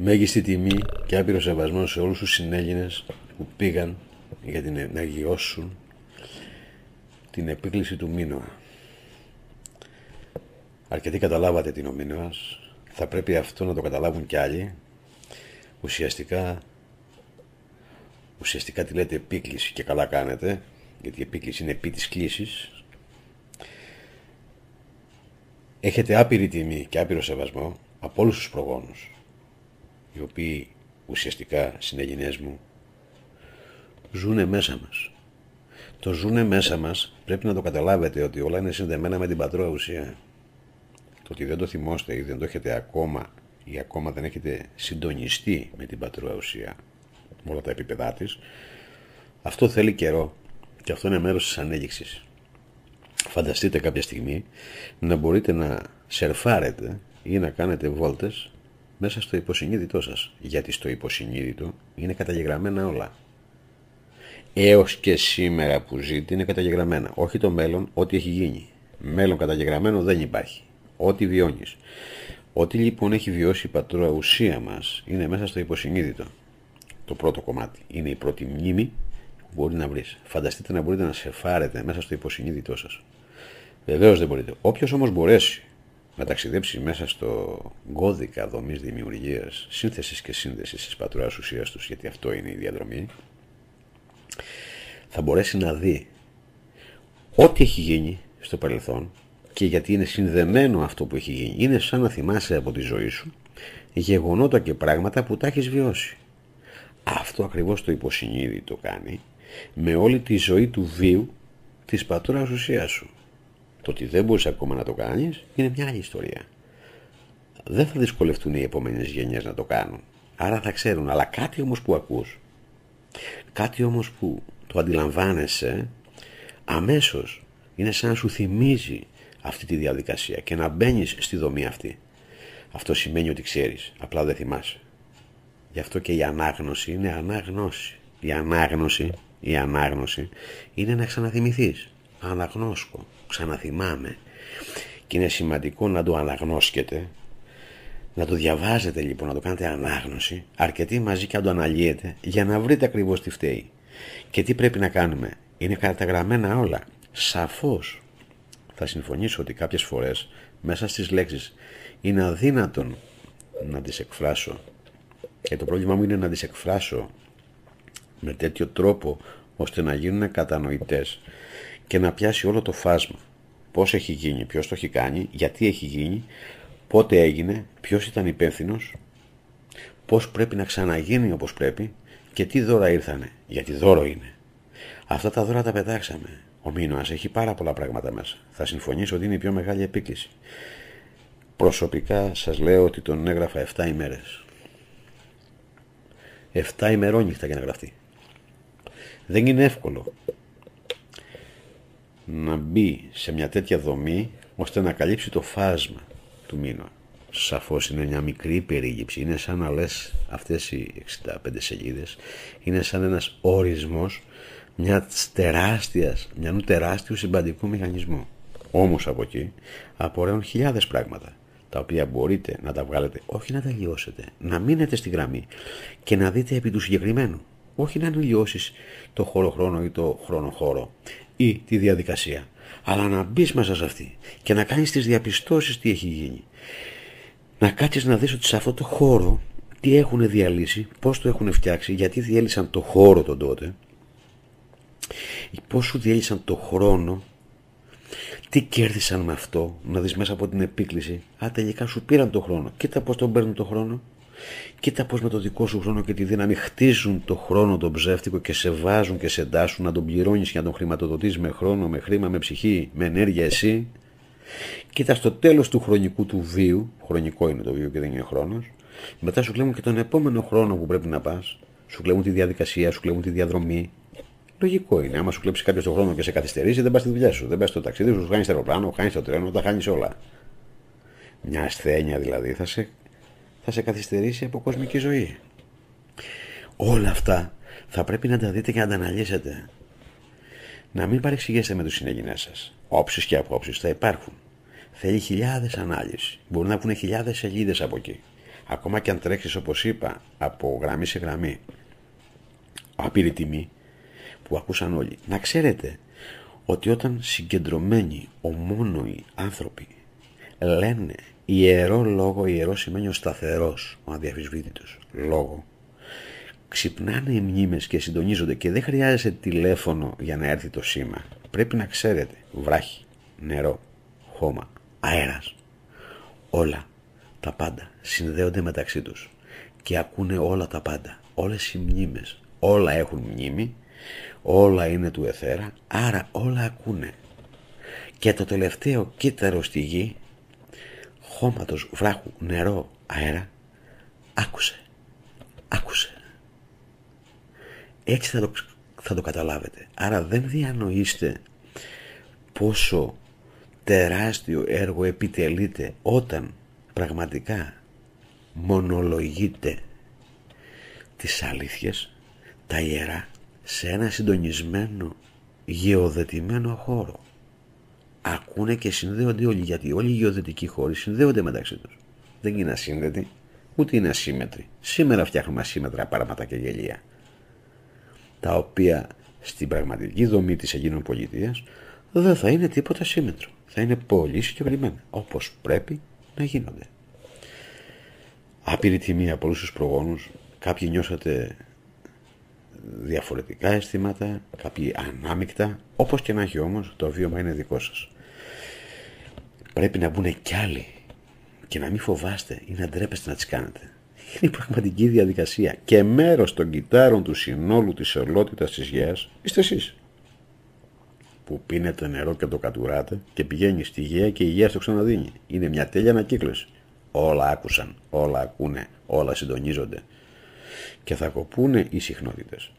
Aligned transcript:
Μέγιστη 0.00 0.42
τιμή 0.42 0.78
και 1.06 1.16
άπειρο 1.16 1.40
σεβασμό 1.40 1.86
σε 1.86 2.00
όλους 2.00 2.18
τους 2.18 2.32
συνέλληνες 2.32 3.04
που 3.36 3.46
πήγαν 3.56 3.96
για 4.44 4.62
την, 4.62 4.90
να 4.92 5.02
γιώσουν 5.02 5.76
την 7.30 7.48
επίκληση 7.48 7.96
του 7.96 8.08
Μίνωα. 8.08 8.48
Αρκετοί 10.88 11.18
καταλάβατε 11.18 11.72
την 11.72 11.86
ο 11.86 11.92
Μίνωας, 11.92 12.58
θα 12.92 13.06
πρέπει 13.06 13.36
αυτό 13.36 13.64
να 13.64 13.74
το 13.74 13.82
καταλάβουν 13.82 14.26
κι 14.26 14.36
άλλοι. 14.36 14.74
Ουσιαστικά, 15.80 16.58
ουσιαστικά 18.40 18.84
τη 18.84 18.94
λέτε 18.94 19.14
επίκληση 19.14 19.72
και 19.72 19.82
καλά 19.82 20.06
κάνετε, 20.06 20.62
γιατί 21.02 21.18
η 21.18 21.22
επίκληση 21.22 21.62
είναι 21.62 21.72
επί 21.72 21.90
της 21.90 22.08
κλήσης. 22.08 22.70
Έχετε 25.80 26.16
άπειρη 26.16 26.48
τιμή 26.48 26.86
και 26.88 26.98
άπειρο 26.98 27.22
σεβασμό 27.22 27.76
από 28.00 28.22
όλους 28.22 28.36
τους 28.36 28.50
προγόνους 28.50 29.17
οι 30.18 30.22
οποίοι 30.22 30.68
ουσιαστικά 31.06 31.74
συνεγενές 31.78 32.36
μου 32.36 32.58
ζούνε 34.12 34.44
μέσα 34.44 34.78
μας. 34.82 35.12
Το 36.00 36.12
ζούνε 36.12 36.44
μέσα 36.44 36.76
μας 36.76 37.16
πρέπει 37.24 37.46
να 37.46 37.54
το 37.54 37.62
καταλάβετε 37.62 38.22
ότι 38.22 38.40
όλα 38.40 38.58
είναι 38.58 38.72
συνδεμένα 38.72 39.18
με 39.18 39.26
την 39.26 39.36
πατρόα 39.36 39.68
ουσία. 39.68 40.16
Το 41.22 41.28
ότι 41.30 41.44
δεν 41.44 41.56
το 41.56 41.66
θυμόστε 41.66 42.16
ή 42.16 42.22
δεν 42.22 42.38
το 42.38 42.44
έχετε 42.44 42.74
ακόμα 42.74 43.32
ή 43.64 43.78
ακόμα 43.78 44.10
δεν 44.10 44.24
έχετε 44.24 44.66
συντονιστεί 44.74 45.70
με 45.76 45.86
την 45.86 45.98
πατρόα 45.98 46.34
ουσία 46.34 46.76
με 47.44 47.50
όλα 47.50 47.60
τα 47.60 47.70
επίπεδά 47.70 48.12
της 48.12 48.38
αυτό 49.42 49.68
θέλει 49.68 49.92
καιρό 49.92 50.34
και 50.84 50.92
αυτό 50.92 51.08
είναι 51.08 51.18
μέρος 51.18 51.44
της 51.46 51.58
ανέγυξης. 51.58 52.22
Φανταστείτε 53.28 53.78
κάποια 53.78 54.02
στιγμή 54.02 54.44
να 54.98 55.16
μπορείτε 55.16 55.52
να 55.52 55.82
σερφάρετε 56.06 57.00
ή 57.22 57.38
να 57.38 57.50
κάνετε 57.50 57.88
βόλτες 57.88 58.50
μέσα 58.98 59.20
στο 59.20 59.36
υποσυνείδητό 59.36 60.00
σας. 60.00 60.32
Γιατί 60.40 60.72
στο 60.72 60.88
υποσυνείδητο 60.88 61.74
είναι 61.94 62.12
καταγεγραμμένα 62.12 62.86
όλα. 62.86 63.12
Έως 64.54 64.96
και 64.96 65.16
σήμερα 65.16 65.80
που 65.80 65.98
ζείτε 65.98 66.34
είναι 66.34 66.44
καταγεγραμμένα. 66.44 67.10
Όχι 67.14 67.38
το 67.38 67.50
μέλλον, 67.50 67.88
ό,τι 67.94 68.16
έχει 68.16 68.28
γίνει. 68.28 68.68
Μέλλον 68.98 69.36
καταγεγραμμένο 69.38 70.02
δεν 70.02 70.20
υπάρχει. 70.20 70.62
Ό,τι 70.96 71.26
βιώνεις. 71.26 71.76
Ό,τι 72.52 72.78
λοιπόν 72.78 73.12
έχει 73.12 73.30
βιώσει 73.30 73.66
η 73.66 73.70
πατρόα 73.70 74.08
ουσία 74.08 74.60
μας 74.60 75.02
είναι 75.06 75.28
μέσα 75.28 75.46
στο 75.46 75.60
υποσυνείδητο. 75.60 76.24
Το 77.04 77.14
πρώτο 77.14 77.40
κομμάτι. 77.40 77.80
Είναι 77.88 78.08
η 78.08 78.14
πρώτη 78.14 78.44
μνήμη 78.44 78.92
που 79.38 79.46
μπορεί 79.54 79.74
να 79.74 79.88
βρεις. 79.88 80.18
Φανταστείτε 80.24 80.72
να 80.72 80.80
μπορείτε 80.80 81.02
να 81.02 81.12
σε 81.12 81.30
φάρετε 81.30 81.82
μέσα 81.82 82.00
στο 82.00 82.14
υποσυνείδητό 82.14 82.76
σας. 82.76 83.02
Βεβαίως 83.86 84.18
δεν 84.18 84.28
μπορείτε. 84.28 84.52
Όποιος 84.60 84.92
όμως 84.92 85.10
μπορέσει 85.10 85.62
να 86.18 86.24
ταξιδέψει 86.24 86.78
μέσα 86.78 87.06
στο 87.06 87.60
κώδικα 87.92 88.48
δομής 88.48 88.80
δημιουργίας, 88.80 89.66
σύνθεσης 89.70 90.20
και 90.20 90.32
σύνδεσης 90.32 90.84
της 90.84 90.96
πατρόα 90.96 91.30
ουσίας 91.38 91.70
τους, 91.70 91.86
γιατί 91.86 92.06
αυτό 92.06 92.32
είναι 92.32 92.50
η 92.50 92.54
διαδρομή, 92.54 93.06
θα 95.08 95.22
μπορέσει 95.22 95.56
να 95.56 95.74
δει 95.74 96.06
ό,τι 97.34 97.62
έχει 97.62 97.80
γίνει 97.80 98.18
στο 98.40 98.56
παρελθόν 98.56 99.10
και 99.52 99.64
γιατί 99.64 99.92
είναι 99.92 100.04
συνδεμένο 100.04 100.80
αυτό 100.82 101.04
που 101.04 101.16
έχει 101.16 101.32
γίνει. 101.32 101.54
Είναι 101.58 101.78
σαν 101.78 102.00
να 102.00 102.08
θυμάσαι 102.08 102.54
από 102.54 102.72
τη 102.72 102.80
ζωή 102.80 103.08
σου 103.08 103.32
γεγονότα 103.92 104.58
και 104.58 104.74
πράγματα 104.74 105.24
που 105.24 105.36
τα 105.36 105.46
έχεις 105.46 105.68
βιώσει. 105.68 106.16
Αυτό 107.04 107.44
ακριβώς 107.44 107.84
το 107.84 107.92
υποσυνείδητο 107.92 108.76
κάνει 108.76 109.20
με 109.74 109.94
όλη 109.94 110.20
τη 110.20 110.36
ζωή 110.36 110.68
του 110.68 110.84
βίου 110.96 111.32
της 111.84 112.06
πατρόας 112.06 112.50
ουσίας 112.50 112.90
σου. 112.90 113.10
Το 113.88 113.94
ότι 113.94 114.04
δεν 114.04 114.24
μπορείς 114.24 114.46
ακόμα 114.46 114.74
να 114.74 114.82
το 114.82 114.92
κάνεις 114.94 115.44
είναι 115.54 115.72
μια 115.76 115.88
άλλη 115.88 115.98
ιστορία. 115.98 116.42
Δεν 117.64 117.86
θα 117.86 118.00
δυσκολευτούν 118.00 118.54
οι 118.54 118.62
επόμενες 118.62 119.10
γενιές 119.10 119.44
να 119.44 119.54
το 119.54 119.64
κάνουν. 119.64 120.00
Άρα 120.36 120.60
θα 120.60 120.70
ξέρουν. 120.70 121.08
Αλλά 121.08 121.24
κάτι 121.24 121.62
όμως 121.62 121.82
που 121.82 121.94
ακούς, 121.94 122.38
κάτι 123.52 123.82
όμως 123.82 124.10
που 124.10 124.42
το 124.66 124.78
αντιλαμβάνεσαι, 124.78 125.88
αμέσως 126.64 127.44
είναι 127.76 127.90
σαν 127.90 128.08
να 128.08 128.14
σου 128.14 128.30
θυμίζει 128.30 129.00
αυτή 129.40 129.66
τη 129.66 129.76
διαδικασία 129.76 130.36
και 130.36 130.54
να 130.54 130.68
μπαίνεις 130.68 131.16
στη 131.18 131.36
δομή 131.36 131.66
αυτή. 131.66 131.98
Αυτό 132.72 132.94
σημαίνει 132.94 133.30
ότι 133.30 133.42
ξέρεις, 133.42 133.92
απλά 133.98 134.24
δεν 134.24 134.34
θυμάσαι. 134.34 134.80
Γι' 135.72 135.80
αυτό 135.80 135.98
και 135.98 136.12
η 136.12 136.22
ανάγνωση 136.22 136.92
είναι 136.92 137.12
ανάγνωση. 137.12 137.96
Η 138.20 138.32
ανάγνωση, 138.32 139.12
η 139.40 139.56
ανάγνωση 139.56 140.28
είναι 140.74 140.94
να 140.94 141.04
ξαναθυμηθείς. 141.04 141.90
Αναγνώσκω 142.20 143.06
ξαναθυμάμαι. 143.28 144.16
Και 145.06 145.16
είναι 145.16 145.28
σημαντικό 145.28 145.88
να 145.88 146.02
το 146.02 146.16
αναγνώσκετε, 146.16 147.08
να 148.14 148.26
το 148.26 148.34
διαβάζετε 148.34 149.00
λοιπόν, 149.00 149.28
να 149.28 149.34
το 149.34 149.40
κάνετε 149.40 149.66
ανάγνωση, 149.66 150.44
αρκετοί 150.56 151.00
μαζί 151.00 151.26
και 151.26 151.36
να 151.36 151.42
το 151.42 151.50
αναλύετε, 151.50 152.16
για 152.20 152.44
να 152.44 152.60
βρείτε 152.60 152.84
ακριβώς 152.84 153.22
τι 153.22 153.30
φταίει. 153.30 153.70
Και 154.30 154.42
τι 154.42 154.54
πρέπει 154.54 154.78
να 154.78 154.88
κάνουμε. 154.88 155.30
Είναι 155.58 155.74
καταγραμμένα 155.74 156.58
όλα. 156.58 156.80
Σαφώς 157.12 158.02
θα 158.74 158.86
συμφωνήσω 158.86 159.42
ότι 159.42 159.52
κάποιες 159.52 159.82
φορές 159.82 160.28
μέσα 160.60 160.88
στις 160.88 161.10
λέξεις 161.10 161.54
είναι 162.00 162.24
αδύνατον 162.24 162.96
να 163.70 163.80
τις 163.80 163.98
εκφράσω. 163.98 164.60
Και 165.42 165.56
το 165.56 165.64
πρόβλημά 165.64 165.94
μου 165.94 166.02
είναι 166.02 166.16
να 166.16 166.28
τις 166.28 166.42
εκφράσω 166.42 167.10
με 168.20 168.32
τέτοιο 168.32 168.66
τρόπο 168.66 169.18
ώστε 169.56 169.82
να 169.82 169.94
γίνουν 169.94 170.30
κατανοητές 170.30 171.20
και 171.88 171.98
να 171.98 172.12
πιάσει 172.12 172.46
όλο 172.46 172.62
το 172.62 172.72
φάσμα. 172.72 173.18
Πώς 173.72 173.94
έχει 173.94 174.12
γίνει, 174.12 174.44
ποιος 174.44 174.68
το 174.68 174.74
έχει 174.74 174.88
κάνει, 174.88 175.28
γιατί 175.30 175.66
έχει 175.66 175.86
γίνει, 175.86 176.24
πότε 176.88 177.20
έγινε, 177.20 177.66
ποιος 177.80 178.06
ήταν 178.06 178.26
υπεύθυνος, 178.26 178.94
πώς 180.06 180.30
πρέπει 180.30 180.56
να 180.56 180.64
ξαναγίνει 180.64 181.32
όπως 181.32 181.54
πρέπει 181.54 181.92
και 182.32 182.44
τι 182.44 182.60
δώρα 182.60 182.90
ήρθανε, 182.90 183.30
γιατί 183.46 183.72
δώρο 183.72 184.04
είναι. 184.04 184.34
Αυτά 185.06 185.30
τα 185.30 185.44
δώρα 185.44 185.62
τα 185.62 185.72
πετάξαμε. 185.72 186.40
Ο 186.62 186.70
Μίνωας 186.70 187.10
έχει 187.10 187.28
πάρα 187.28 187.54
πολλά 187.54 187.72
πράγματα 187.72 188.12
μέσα. 188.12 188.36
Θα 188.50 188.66
συμφωνήσω 188.66 189.16
ότι 189.16 189.24
είναι 189.24 189.34
η 189.34 189.38
πιο 189.38 189.52
μεγάλη 189.52 189.82
επίκληση. 189.82 190.30
Προσωπικά 191.56 192.34
σας 192.34 192.58
λέω 192.58 192.84
ότι 192.84 193.00
τον 193.00 193.26
έγραφα 193.26 193.60
7 193.60 193.86
ημέρες. 193.88 194.44
7 196.52 196.90
ημερόνυχτα 196.90 197.46
για 197.46 197.54
να 197.54 197.60
γραφτεί. 197.60 197.92
Δεν 199.26 199.46
είναι 199.46 199.64
εύκολο 199.64 200.12
να 202.30 202.56
μπει 202.56 203.08
σε 203.12 203.32
μια 203.32 203.48
τέτοια 203.48 203.78
δομή 203.78 204.30
ώστε 204.56 204.80
να 204.80 204.92
καλύψει 204.92 205.30
το 205.30 205.40
φάσμα 205.40 206.00
του 206.46 206.58
μήνα. 206.58 206.88
Σαφώς 207.30 207.90
είναι 207.90 208.04
μια 208.04 208.20
μικρή 208.20 208.60
περίγυψη, 208.60 209.20
είναι 209.20 209.36
σαν 209.36 209.58
να 209.58 209.70
λες 209.70 210.14
αυτές 210.28 210.72
οι 210.72 210.92
65 211.24 211.34
σελίδες, 211.56 212.16
είναι 212.62 212.82
σαν 212.82 213.02
ένας 213.02 213.38
ορισμός 213.40 214.22
μιας 214.76 215.30
τεράστιας, 215.32 216.28
μια 216.36 216.56
τεράστιου 216.64 217.16
συμπαντικού 217.16 217.68
μηχανισμού. 217.68 218.26
Όμως 218.70 219.06
από 219.06 219.22
εκεί 219.22 219.52
απορρέουν 219.96 220.42
χιλιάδες 220.42 220.86
πράγματα 220.86 221.32
τα 221.68 221.78
οποία 221.78 222.06
μπορείτε 222.06 222.58
να 222.62 222.72
τα 222.72 222.84
βγάλετε, 222.84 223.20
όχι 223.26 223.52
να 223.52 223.62
τα 223.62 223.70
λιώσετε, 223.78 224.24
να 224.38 224.58
μείνετε 224.58 224.96
στη 224.96 225.08
γραμμή 225.08 225.46
και 226.02 226.16
να 226.16 226.30
δείτε 226.30 226.54
επί 226.54 226.70
του 226.70 226.80
συγκεκριμένου. 226.80 227.40
Όχι 227.76 227.98
να 227.98 228.08
λιώσεις 228.08 228.72
το 229.12 229.24
χώρο-χρόνο 229.24 229.84
ή 229.84 229.90
το 229.90 230.20
χρόνο-χώρο 230.24 230.90
ή 231.40 231.54
τη 231.54 231.78
διαδικασία. 231.78 232.48
Αλλά 232.84 233.08
να 233.08 233.22
μπεις 233.22 233.52
μέσα 233.52 233.74
σε 233.74 233.84
αυτή 233.84 234.16
και 234.42 234.54
να 234.54 234.64
κάνεις 234.64 234.90
τις 234.90 235.06
διαπιστώσεις 235.06 235.78
τι 235.78 235.90
έχει 235.90 236.06
γίνει. 236.06 236.44
Να 237.58 237.70
κάτσεις 237.70 238.04
να 238.04 238.16
δεις 238.16 238.32
ότι 238.32 238.46
σε 238.46 238.56
αυτό 238.56 238.72
το 238.72 238.84
χώρο 238.84 239.40
τι 239.80 239.96
έχουν 239.96 240.28
διαλύσει, 240.28 240.88
πώς 241.00 241.20
το 241.20 241.28
έχουν 241.28 241.52
φτιάξει, 241.52 241.92
γιατί 241.92 242.20
διέλυσαν 242.20 242.70
το 242.70 242.80
χώρο 242.80 243.22
τον 243.22 243.38
τότε, 243.38 243.74
πώς 245.68 245.84
σου 245.84 245.98
διέλυσαν 245.98 246.40
το 246.44 246.54
χρόνο, 246.54 247.22
τι 248.48 248.62
κέρδισαν 248.62 249.20
με 249.20 249.32
αυτό, 249.32 249.78
να 249.84 250.00
δεις 250.00 250.16
μέσα 250.16 250.32
από 250.32 250.48
την 250.48 250.60
επίκληση, 250.60 251.22
α 251.38 251.50
τελικά 251.52 251.86
σου 251.86 252.02
πήραν 252.02 252.30
το 252.30 252.40
χρόνο, 252.40 252.72
κοίτα 252.76 253.00
πώς 253.00 253.16
τον 253.16 253.32
παίρνουν 253.32 253.54
το 253.54 253.64
χρόνο, 253.64 254.02
Κοίτα 254.80 255.04
πώς 255.04 255.20
με 255.20 255.28
το 255.28 255.38
δικό 255.38 255.66
σου 255.66 255.80
χρόνο 255.80 256.02
και 256.02 256.14
τη 256.14 256.24
δύναμη 256.24 256.54
χτίζουν 256.54 257.22
το 257.24 257.34
χρόνο 257.34 257.76
τον 257.76 257.92
ψεύτικο 257.92 258.38
και 258.38 258.52
σε 258.52 258.70
βάζουν 258.70 259.18
και 259.18 259.28
σε 259.28 259.40
εντάσσουν 259.40 259.84
να 259.84 259.92
τον 259.92 260.04
πληρώνεις 260.04 260.50
και 260.50 260.58
να 260.58 260.64
τον 260.64 260.74
χρηματοδοτείς 260.74 261.38
με 261.38 261.50
χρόνο, 261.50 261.88
με 261.88 261.98
χρήμα, 261.98 262.28
με 262.28 262.38
ψυχή, 262.38 262.90
με 262.92 263.04
ενέργεια 263.04 263.44
εσύ. 263.44 263.86
Κοίτα 264.92 265.14
στο 265.14 265.32
τέλος 265.32 265.68
του 265.68 265.80
χρονικού 265.80 266.26
του 266.26 266.40
βίου, 266.40 266.92
χρονικό 267.06 267.48
είναι 267.48 267.62
το 267.62 267.72
βίο 267.72 267.88
και 267.88 268.00
δεν 268.00 268.12
είναι 268.12 268.22
χρόνος, 268.22 268.64
μετά 269.20 269.42
σου 269.42 269.52
κλέβουν 269.52 269.74
και 269.74 269.80
τον 269.80 269.98
επόμενο 269.98 270.42
χρόνο 270.42 270.76
που 270.76 270.86
πρέπει 270.86 271.06
να 271.06 271.20
πας, 271.20 271.58
σου 271.86 272.02
κλέβουν 272.02 272.22
τη 272.22 272.30
διαδικασία, 272.30 272.90
σου 272.90 273.00
κλέβουν 273.00 273.22
τη 273.22 273.30
διαδρομή. 273.30 273.90
Λογικό 274.58 275.00
είναι. 275.00 275.18
Άμα 275.18 275.30
σου 275.30 275.40
κλέψει 275.40 275.64
κάποιος 275.64 275.84
τον 275.84 275.94
χρόνο 275.94 276.14
και 276.14 276.22
σε 276.22 276.30
καθυστερήσει, 276.32 276.82
δεν 276.82 276.92
πας 276.92 277.00
στη 277.00 277.10
δουλειά 277.10 277.32
σου. 277.32 277.46
Δεν 277.46 277.58
πας 277.58 277.68
στο 277.68 277.80
ταξίδι 277.80 278.12
σου, 278.12 278.20
σου 278.20 278.28
χάνεις 278.28 278.46
το 278.46 278.52
αεροπλάνο, 278.52 278.90
χάνεις 278.90 279.12
το 279.12 279.22
τρένο, 279.22 279.50
τα 279.50 279.62
χάνεις 279.62 279.86
όλα. 279.86 280.16
Μια 281.42 281.62
ασθένεια 281.62 282.18
δηλαδή 282.18 282.52
θα 282.52 282.64
σε 282.64 282.88
θα 283.68 283.74
σε 283.74 283.82
καθυστερήσει 283.82 284.44
από 284.44 284.60
κοσμική 284.60 284.98
ζωή. 284.98 285.36
Όλα 286.76 287.10
αυτά 287.10 287.52
θα 287.88 288.04
πρέπει 288.04 288.28
να 288.28 288.38
τα 288.38 288.50
δείτε 288.50 288.72
και 288.72 288.78
να 288.78 288.86
τα 288.86 288.94
αναλύσετε. 288.94 289.68
Να 290.92 291.06
μην 291.06 291.20
παρεξηγήσετε 291.20 291.74
με 291.74 291.82
τους 291.82 291.94
συνεγγινές 291.94 292.40
σας. 292.40 292.74
Όψεις 292.88 293.24
και 293.24 293.36
απόψεις 293.36 293.78
θα 293.78 293.88
υπάρχουν. 293.88 294.32
Θέλει 294.92 295.18
χιλιάδες 295.18 295.76
ανάλυση. 295.76 296.38
Μπορεί 296.48 296.68
να 296.68 296.78
βγουν 296.78 296.94
χιλιάδες 296.94 297.38
σελίδες 297.38 297.80
από 297.80 297.96
εκεί. 297.96 298.20
ακόμα 298.68 299.00
και 299.00 299.10
αν 299.10 299.18
τρέξεις 299.18 299.54
όπως 299.54 299.84
είπα 299.84 300.22
από 300.38 300.78
γραμμή 300.82 301.06
σε 301.06 301.18
γραμμή 301.18 301.60
άπειρη 302.96 303.32
τιμή 303.32 303.68
που 304.42 304.56
ακούσαν 304.56 304.96
όλοι 304.96 305.18
να 305.26 305.38
ξέρετε 305.38 305.98
ότι 306.64 306.90
όταν 306.90 307.18
συγκεντρωμένοι 307.22 308.28
ομόνοι 308.40 309.24
άνθρωποι 309.34 309.86
λένε 310.58 311.14
ιερό 311.50 312.02
λόγο, 312.02 312.46
ιερό 312.46 312.76
σημαίνει 312.76 313.08
ο 313.08 313.12
σταθερός, 313.12 313.98
ο 314.04 314.12
αδιαφυσβήτητος. 314.12 314.98
Λόγο. 315.12 315.64
Ξυπνάνε 316.68 317.32
οι 317.32 317.40
μνήμες 317.40 317.86
και 317.86 317.98
συντονίζονται 317.98 318.54
και 318.54 318.70
δεν 318.70 318.82
χρειάζεται 318.82 319.36
τηλέφωνο 319.40 320.16
για 320.20 320.36
να 320.36 320.46
έρθει 320.46 320.68
το 320.68 320.82
σήμα. 320.82 321.24
Πρέπει 321.50 321.76
να 321.76 321.84
ξέρετε 321.84 322.34
βράχη, 322.52 323.04
νερό, 323.40 323.80
χώμα, 324.32 324.70
αέρας. 325.00 325.54
Όλα 326.50 326.86
τα 327.40 327.52
πάντα 327.52 327.90
συνδέονται 328.00 328.60
μεταξύ 328.60 329.02
τους 329.02 329.30
και 329.82 329.98
ακούνε 329.98 330.38
όλα 330.38 330.66
τα 330.66 330.80
πάντα. 330.80 331.20
Όλες 331.34 331.74
οι 331.74 331.78
μνήμες 331.78 332.40
όλα 332.58 332.92
έχουν 332.92 333.18
μνήμη 333.18 333.74
όλα 334.42 334.86
είναι 334.86 335.10
του 335.10 335.24
εθέρα 335.24 335.72
άρα 335.86 336.28
όλα 336.32 336.60
ακούνε. 336.60 337.12
Και 338.18 338.32
το 338.32 338.44
τελευταίο 338.44 339.12
κύτταρο 339.16 339.62
στη 339.62 339.80
γη 339.80 340.16
χώματος, 341.38 341.88
βράχου, 341.92 342.30
νερό, 342.38 342.90
αέρα. 343.06 343.48
Άκουσε, 344.34 344.78
άκουσε. 345.68 346.12
Έτσι 348.04 348.30
θα 348.30 348.40
το, 348.40 348.52
θα 349.02 349.14
το 349.14 349.20
καταλάβετε. 349.20 349.86
Άρα 349.94 350.22
δεν 350.22 350.48
διανοείστε 350.48 351.40
πόσο 352.52 353.16
τεράστιο 353.84 354.64
έργο 354.68 355.04
επιτελείται 355.04 355.94
όταν 356.02 356.54
πραγματικά 356.92 357.74
μονολογείτε 358.52 359.78
τις 361.16 361.42
αλήθειες, 361.42 362.14
τα 362.66 362.80
ιερά, 362.80 363.28
σε 363.62 363.88
ένα 363.88 364.10
συντονισμένο, 364.10 365.16
γεωδετημένο 365.64 366.74
χώρο. 366.74 367.20
Ακούνε 368.22 368.74
και 368.74 368.90
συνδέονται 368.90 369.46
όλοι, 369.46 369.60
γιατί 369.60 369.92
όλοι 369.92 370.08
οι 370.08 370.14
γεωδετικοί 370.14 370.66
χώροι 370.66 370.94
συνδέονται 370.94 371.42
μεταξύ 371.42 371.76
τους. 371.76 371.98
Δεν 372.40 372.58
είναι 372.58 372.72
ασύνδετοι, 372.72 373.28
ούτε 373.74 373.96
είναι 373.96 374.08
ασύμμετροι. 374.08 374.68
Σήμερα 374.80 375.24
φτιάχνουμε 375.24 375.60
ασύμμετρα 375.60 376.06
πράγματα 376.06 376.44
και 376.44 376.56
γελία, 376.56 377.02
τα 378.40 378.56
οποία 378.56 379.06
στην 379.40 379.68
πραγματική 379.68 380.26
δομή 380.26 380.56
της 380.56 380.74
Αγίνων 380.74 381.02
Πολιτείας 381.02 381.62
δεν 382.12 382.36
θα 382.36 382.50
είναι 382.50 382.68
τίποτα 382.68 383.04
σύμμετρο. 383.04 383.48
Θα 383.66 383.80
είναι 383.80 383.96
πολύ 383.96 384.40
συγκεκριμένα, 384.40 385.02
όπως 385.10 385.52
πρέπει 385.62 386.00
να 386.36 386.44
γίνονται. 386.44 386.86
Άπειρη 388.62 388.98
τιμή 388.98 389.30
από 389.30 389.46
όλους 389.46 389.60
τους 389.60 389.72
προγόνους, 389.72 390.30
κάποιοι 390.58 390.88
νιώσατε 390.90 391.56
διαφορετικά 392.82 393.68
αισθήματα, 393.68 394.42
κάποιοι 394.62 394.94
ανάμεικτα, 394.96 395.78
όπως 395.96 396.22
και 396.22 396.32
να 396.32 396.42
έχει 396.42 396.58
όμως, 396.58 396.94
το 396.96 397.10
βίωμα 397.10 397.40
είναι 397.40 397.52
δικό 397.52 397.78
σας. 397.78 398.08
Πρέπει 399.72 399.98
να 399.98 400.08
μπουν 400.08 400.42
κι 400.42 400.54
άλλοι 400.54 400.86
και 401.68 401.78
να 401.78 401.90
μην 401.90 401.98
φοβάστε 401.98 402.62
ή 402.66 402.74
να 402.78 402.88
ντρέπεστε 402.88 403.30
να 403.30 403.36
τις 403.36 403.46
κάνετε. 403.46 403.80
Είναι 404.32 404.52
η 404.52 404.56
πραγματική 404.56 405.08
διαδικασία 405.08 405.76
και 405.84 406.02
μέρος 406.02 406.54
των 406.54 406.70
κυτάρων 406.70 407.22
του 407.22 407.34
συνόλου 407.34 407.94
της 407.94 408.16
ολότητας 408.16 408.72
της 408.72 408.88
γέας 408.88 409.30
είστε 409.42 409.60
εσείς 409.60 409.94
που 411.48 411.60
πίνετε 411.66 412.08
νερό 412.08 412.34
και 412.34 412.46
το 412.46 412.58
κατουράτε 412.58 413.20
και 413.34 413.44
πηγαίνει 413.44 413.84
στη 413.84 414.02
γέα 414.02 414.30
και 414.30 414.44
η 414.44 414.48
γέα 414.48 414.68
στο 414.68 414.78
ξαναδίνει. 414.78 415.32
Είναι 415.46 415.68
μια 415.68 415.88
τέλεια 415.88 416.10
ανακύκλωση. 416.10 416.68
Όλα 417.10 417.48
άκουσαν, 417.48 417.94
όλα 418.10 418.40
ακούνε, 418.40 418.86
όλα 419.06 419.34
συντονίζονται. 419.34 420.02
Και 421.04 421.14
θα 421.14 421.28
κοπούνε 421.28 421.86
οι 421.90 421.98
συχνότητες. 421.98 422.72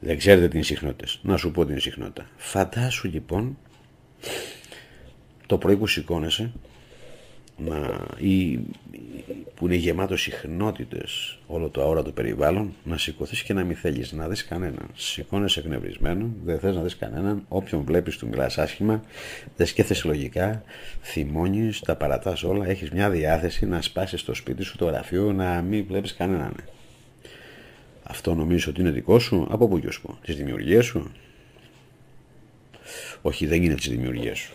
Δεν 0.00 0.18
ξέρετε 0.18 0.48
τι 0.48 0.56
είναι 0.56 0.64
συχνότητες. 0.64 1.20
Να 1.22 1.36
σου 1.36 1.50
πω 1.50 1.66
την 1.66 1.80
συχνότητα. 1.80 2.26
Φαντάσου 2.36 3.08
λοιπόν 3.08 3.58
το 5.46 5.58
πρωί 5.58 5.76
που 5.76 5.86
σηκώνεσαι 5.86 6.52
να, 7.56 8.06
ή, 8.18 8.58
που 9.54 9.66
είναι 9.66 9.74
γεμάτο 9.74 10.16
συχνότητες 10.16 11.38
όλο 11.46 11.68
το 11.68 11.82
αόρατο 11.82 12.12
περιβάλλον 12.12 12.74
να 12.84 12.98
σηκωθείς 12.98 13.42
και 13.42 13.52
να 13.52 13.64
μην 13.64 13.76
θέλεις 13.76 14.12
να 14.12 14.28
δεις 14.28 14.44
κανέναν 14.44 14.88
σηκώνεσαι 14.94 15.60
εκνευρισμένο 15.60 16.34
δεν 16.44 16.58
θες 16.58 16.74
να 16.74 16.82
δεις 16.82 16.96
κανέναν 16.96 17.44
όποιον 17.48 17.84
βλέπεις 17.84 18.16
του 18.16 18.28
μιλάς 18.28 18.58
άσχημα 18.58 19.02
δεν 19.56 19.66
σκέφτεσαι 19.66 20.06
λογικά 20.06 20.62
θυμώνεις, 21.02 21.80
τα 21.80 21.96
παρατάς 21.96 22.42
όλα 22.42 22.66
έχεις 22.66 22.90
μια 22.90 23.10
διάθεση 23.10 23.66
να 23.66 23.82
σπάσεις 23.82 24.24
το 24.24 24.34
σπίτι 24.34 24.62
σου 24.62 24.76
το 24.76 24.84
γραφείο 24.84 25.32
να 25.32 25.62
μην 25.62 25.86
βλέπεις 25.86 26.14
κανέναν 26.14 26.54
αυτό 28.04 28.34
νομίζω 28.34 28.70
ότι 28.70 28.80
είναι 28.80 28.90
δικό 28.90 29.18
σου 29.18 29.46
από 29.50 29.68
πού 29.68 29.92
σου 29.92 30.18
της 30.24 30.36
δημιουργίας 30.36 30.84
σου 30.84 31.10
όχι 33.22 33.46
δεν 33.46 33.62
είναι 33.62 33.74
της 33.74 33.88
δημιουργίας 33.88 34.38
σου 34.38 34.52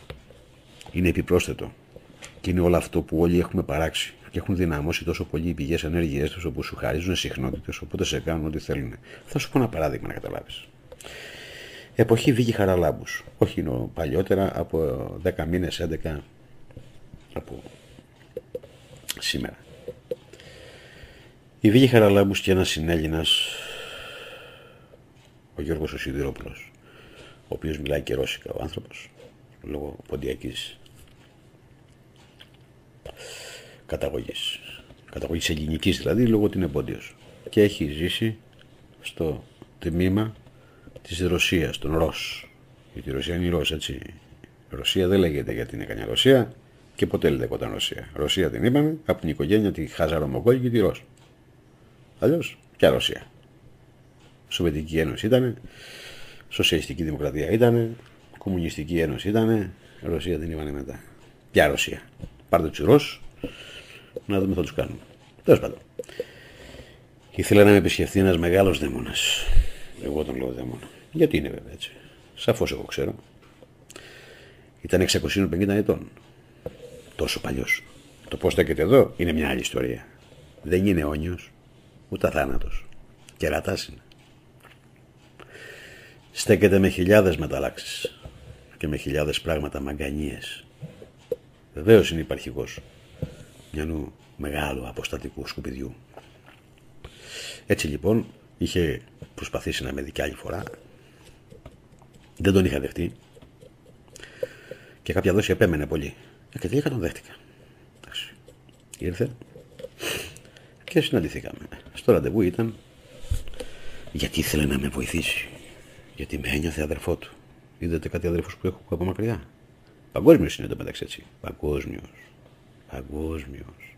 είναι 0.91 1.07
επιπρόσθετο 1.07 1.71
και 2.41 2.49
είναι 2.49 2.59
όλο 2.59 2.77
αυτό 2.77 3.01
που 3.01 3.19
όλοι 3.19 3.39
έχουμε 3.39 3.63
παράξει 3.63 4.13
και 4.31 4.39
έχουν 4.39 4.55
δυναμώσει 4.55 5.05
τόσο 5.05 5.25
πολύ 5.25 5.49
οι 5.49 5.53
πηγές 5.53 5.83
ενέργειές 5.83 6.31
τους 6.31 6.43
όπου 6.43 6.63
σου 6.63 6.75
χαρίζουν 6.75 7.15
συχνότητες, 7.15 7.79
οπότε 7.79 8.03
σε 8.03 8.19
κάνουν 8.19 8.45
ό,τι 8.45 8.59
θέλουν. 8.59 8.95
Θα 9.25 9.39
σου 9.39 9.49
πω 9.49 9.57
ένα 9.57 9.67
παράδειγμα 9.67 10.07
να 10.07 10.13
καταλάβεις. 10.13 10.67
Εποχή 11.95 12.33
Βίκη 12.33 12.51
Χαραλάμπους. 12.51 13.23
Όχι 13.37 13.59
είναι 13.59 13.89
παλιότερα, 13.93 14.59
από 14.59 14.79
10 15.23 15.45
μήνες, 15.45 15.79
11 15.79 16.23
από 17.33 17.63
σήμερα. 19.19 19.57
Η 21.61 21.71
Βίκη 21.71 21.87
Χαραλάμπου 21.87 22.33
και 22.33 22.51
ένας 22.51 22.69
συνέλληνας, 22.69 23.45
ο 25.55 25.61
Γιώργος 25.61 25.93
ο 25.93 25.97
Σιδηρόπουλος, 25.97 26.71
ο 27.23 27.47
οποίος 27.47 27.77
μιλάει 27.77 28.01
και 28.01 28.13
ρώσικα 28.13 28.51
ο 28.51 28.57
άνθρωπος, 28.61 29.09
λόγω 29.63 29.95
ποντιακής 30.07 30.77
καταγωγής. 33.85 34.59
Καταγωγής 35.11 35.49
ελληνικής 35.49 35.97
δηλαδή, 35.97 36.25
λόγω 36.27 36.43
ότι 36.43 36.57
είναι 36.57 36.67
πόντιος. 36.67 37.15
Και 37.49 37.61
έχει 37.61 37.85
ζήσει 37.91 38.37
στο 39.01 39.43
τμήμα 39.79 40.35
της 41.01 41.19
Ρωσίας, 41.19 41.77
τον 41.77 41.97
Ρος. 41.97 42.49
Γιατί 42.93 43.09
η 43.09 43.11
Ρωσία 43.11 43.35
είναι 43.35 43.45
η 43.45 43.49
Ρος, 43.49 43.71
έτσι. 43.71 43.93
Η 43.93 44.75
Ρωσία 44.75 45.07
δεν 45.07 45.19
λέγεται 45.19 45.53
γιατί 45.53 45.75
είναι 45.75 45.85
κανένα 45.85 46.07
Ρωσία 46.07 46.53
και 46.95 47.07
ποτέ 47.07 47.29
δεν 47.29 47.37
λέγονταν 47.37 47.71
Ρωσία. 47.71 48.09
Ρωσία 48.13 48.49
την 48.49 48.63
είπαμε 48.63 48.97
από 49.05 49.19
την 49.19 49.29
οικογένεια 49.29 49.71
τη 49.71 49.87
Χαζαρομοκόλ 49.87 50.61
και 50.61 50.69
τη 50.69 50.79
Ρος. 50.79 51.03
Αλλιώς, 52.19 52.57
ποια 52.77 52.89
Ρωσία. 52.89 53.25
Σοβιετική 54.49 54.99
Ένωση 54.99 55.25
ήταν, 55.25 55.57
Σοσιαλιστική 56.49 57.03
Δημοκρατία 57.03 57.49
ήταν, 57.49 57.95
Κομμουνιστική 58.37 58.99
Ένωση 58.99 59.29
ήταν, 59.29 59.71
Ρωσία 60.01 60.39
την 60.39 60.51
είπανε 60.51 60.71
μετά. 60.71 60.99
Ποια 61.51 61.67
Ρωσία. 61.67 62.01
Πάρτε 62.49 62.67
τους 62.67 62.79
Ρώσους, 62.79 63.21
να 64.25 64.39
δούμε 64.39 64.53
θα 64.53 64.61
τους 64.61 64.73
κάνουμε. 64.73 64.99
Τέλος 65.43 65.59
πάντων. 65.59 65.77
Ήθελα 67.35 67.63
να 67.63 67.71
με 67.71 67.77
επισκεφθεί 67.77 68.19
ένας 68.19 68.37
μεγάλος 68.37 68.79
δαίμονας. 68.79 69.45
Εγώ 70.03 70.23
τον 70.23 70.37
λέω 70.37 70.51
δαίμονα. 70.51 70.87
Γιατί 71.11 71.37
είναι 71.37 71.49
βέβαια 71.49 71.73
έτσι. 71.73 71.91
Σαφώς 72.35 72.71
εγώ 72.71 72.83
ξέρω. 72.83 73.15
Ήταν 74.81 75.01
650 75.01 75.73
ετών. 75.73 76.09
Τόσο 77.15 77.41
παλιός. 77.41 77.83
Το 78.27 78.37
πώς 78.37 78.53
στέκεται 78.53 78.81
εδώ 78.81 79.13
είναι 79.17 79.31
μια 79.31 79.49
άλλη 79.49 79.59
ιστορία. 79.59 80.05
Δεν 80.63 80.85
είναι 80.85 81.03
όνιος, 81.03 81.51
ούτε 82.09 82.27
αθάνατο. 82.27 82.69
Κερατάς 83.37 83.85
είναι. 83.85 84.01
Στέκεται 86.31 86.79
με 86.79 86.89
χιλιάδες 86.89 87.37
μεταλλάξεις 87.37 88.19
και 88.77 88.87
με 88.87 88.97
χιλιάδες 88.97 89.41
πράγματα 89.41 89.79
μαγκανίες. 89.79 90.65
Βεβαίως 91.73 92.11
είναι 92.11 92.21
υπαρχικός 92.21 92.79
μιανού 93.71 94.13
μεγάλου 94.37 94.87
αποστατικού 94.87 95.47
σκουπιδιού. 95.47 95.95
Έτσι 97.65 97.87
λοιπόν 97.87 98.25
είχε 98.57 99.01
προσπαθήσει 99.35 99.83
να 99.83 99.93
με 99.93 100.01
δει 100.01 100.11
κι 100.11 100.21
άλλη 100.21 100.33
φορά. 100.33 100.63
Δεν 102.37 102.53
τον 102.53 102.65
είχα 102.65 102.79
δεχτεί. 102.79 103.13
Και 105.03 105.13
κάποια 105.13 105.33
δόση 105.33 105.51
επέμενε 105.51 105.85
πολύ. 105.85 106.13
Και 106.49 106.67
τελικά 106.67 106.89
τον 106.89 106.99
δέχτηκα. 106.99 107.35
Εντάξει. 108.01 108.33
Ήρθε 108.99 109.29
και 110.89 111.01
συναντηθήκαμε. 111.01 111.59
Στο 111.93 112.11
ραντεβού 112.11 112.41
ήταν 112.41 112.75
γιατί 114.11 114.39
ήθελε 114.39 114.65
να 114.65 114.79
με 114.79 114.87
βοηθήσει; 114.87 115.47
Γιατί 116.15 116.37
με 116.37 116.47
ένιωθε 116.49 116.81
αδερφό 116.81 117.15
του. 117.15 117.31
Είδατε 117.79 118.09
κάτι 118.09 118.27
αδερφούς 118.27 118.55
που 118.57 118.67
έχω 118.67 118.79
από 118.89 119.05
μακριά; 119.05 119.41
Παγκόσμιος 120.11 120.57
είναι 120.57 120.67
το 120.67 120.75
μεταξύ 120.77 121.03
έτσι. 121.03 121.23
Παγκόσμιος. 121.41 122.09
Παγκόσμιος. 122.91 123.95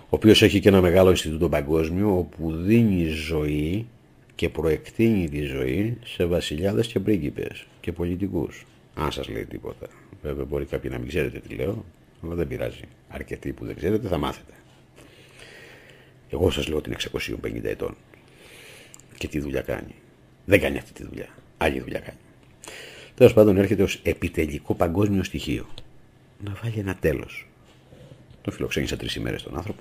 Ο 0.00 0.16
οποίος 0.16 0.42
έχει 0.42 0.60
και 0.60 0.68
ένα 0.68 0.80
μεγάλο 0.80 1.10
Ινστιτούτο 1.10 1.48
παγκόσμιο 1.48 2.18
όπου 2.18 2.52
δίνει 2.52 3.04
ζωή 3.06 3.86
και 4.34 4.48
προεκτείνει 4.48 5.28
τη 5.28 5.40
ζωή 5.40 5.98
σε 6.04 6.24
βασιλιάδες 6.24 6.86
και 6.86 7.00
πρίγκιπες 7.00 7.66
και 7.80 7.92
πολιτικούς. 7.92 8.66
Αν 8.94 9.12
σας 9.12 9.28
λέει 9.28 9.44
τίποτα. 9.44 9.86
Βέβαια 10.22 10.44
μπορεί 10.44 10.64
κάποιοι 10.64 10.90
να 10.92 10.98
μην 10.98 11.08
ξέρετε 11.08 11.38
τι 11.38 11.54
λέω, 11.54 11.84
αλλά 12.24 12.34
δεν 12.34 12.48
πειράζει. 12.48 12.82
Αρκετοί 13.08 13.52
που 13.52 13.64
δεν 13.64 13.76
ξέρετε 13.76 14.08
θα 14.08 14.18
μάθετε. 14.18 14.52
Εγώ 16.34 16.50
σας 16.50 16.68
λέω 16.68 16.76
ότι 16.76 16.88
είναι 16.88 16.98
650 17.44 17.64
ετών. 17.64 17.96
Και 19.18 19.28
τι 19.28 19.40
δουλειά 19.40 19.60
κάνει. 19.60 19.94
Δεν 20.44 20.60
κάνει 20.60 20.78
αυτή 20.78 20.92
τη 20.92 21.04
δουλειά. 21.04 21.28
Άλλη 21.56 21.80
δουλειά 21.80 21.98
κάνει. 21.98 22.18
Τέλος 23.14 23.32
πάντων 23.32 23.56
έρχεται 23.56 23.82
ως 23.82 24.00
επιτελικό 24.02 24.74
παγκόσμιο 24.74 25.22
στοιχείο. 25.22 25.66
Να 26.44 26.56
βάλει 26.62 26.78
ένα 26.78 26.94
τέλος. 26.94 27.48
Το 28.42 28.50
φιλοξένησα 28.50 28.96
τρεις 28.96 29.14
ημέρες 29.14 29.42
τον 29.42 29.56
άνθρωπο. 29.56 29.80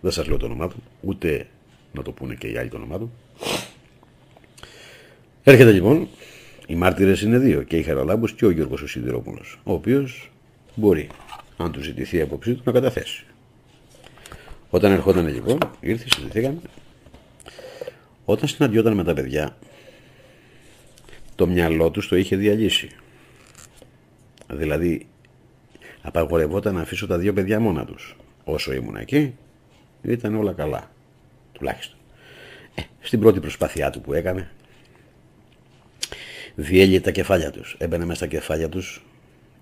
Δεν 0.00 0.10
σας 0.10 0.26
λέω 0.26 0.36
το 0.36 0.44
όνομά 0.44 0.68
του, 0.68 0.82
ούτε 1.00 1.46
να 1.92 2.02
το 2.02 2.12
πούνε 2.12 2.34
και 2.34 2.46
οι 2.46 2.56
άλλοι 2.56 2.68
το 2.68 2.76
όνομά 2.76 2.98
του. 2.98 3.12
Έρχεται 5.42 5.72
λοιπόν, 5.72 6.08
οι 6.66 6.74
μάρτυρες 6.74 7.22
είναι 7.22 7.38
δύο, 7.38 7.62
και 7.62 7.76
η 7.76 7.82
Χαραλάμπου 7.82 8.26
και 8.26 8.46
ο 8.46 8.50
Γιώργος 8.50 8.82
ο 8.82 8.86
Σιδηρόπουλος, 8.86 9.60
ο 9.64 9.72
οποίος 9.72 10.30
μπορεί, 10.74 11.08
αν 11.56 11.72
του 11.72 11.82
ζητηθεί 11.82 12.16
η 12.16 12.20
απόψη 12.20 12.54
του, 12.54 12.62
να 12.64 12.72
καταθέσει. 12.72 13.24
Όταν 14.76 14.92
ερχόταν 14.92 15.28
λοιπόν, 15.28 15.58
ήρθε, 15.80 16.06
συζητήκαμε. 16.14 16.60
Όταν 18.24 18.48
συναντιόταν 18.48 18.94
με 18.94 19.04
τα 19.04 19.14
παιδιά, 19.14 19.56
το 21.34 21.46
μυαλό 21.46 21.90
τους 21.90 22.08
το 22.08 22.16
είχε 22.16 22.36
διαλύσει. 22.36 22.88
Δηλαδή, 24.52 25.06
απαγορευόταν 26.02 26.74
να 26.74 26.80
αφήσω 26.80 27.06
τα 27.06 27.18
δύο 27.18 27.32
παιδιά 27.32 27.60
μόνα 27.60 27.84
τους. 27.84 28.16
Όσο 28.44 28.72
ήμουν 28.72 28.96
εκεί, 28.96 29.34
ήταν 30.02 30.34
όλα 30.34 30.52
καλά. 30.52 30.90
Τουλάχιστον. 31.52 31.98
Ε, 32.74 32.82
στην 33.00 33.20
πρώτη 33.20 33.40
προσπάθειά 33.40 33.90
του 33.90 34.00
που 34.00 34.12
έκανε, 34.12 34.50
διέλυε 36.54 37.00
τα 37.00 37.10
κεφάλια 37.10 37.50
τους. 37.50 37.76
Έμπαινε 37.78 38.04
μέσα 38.04 38.16
στα 38.16 38.26
κεφάλια 38.26 38.68
τους 38.68 39.04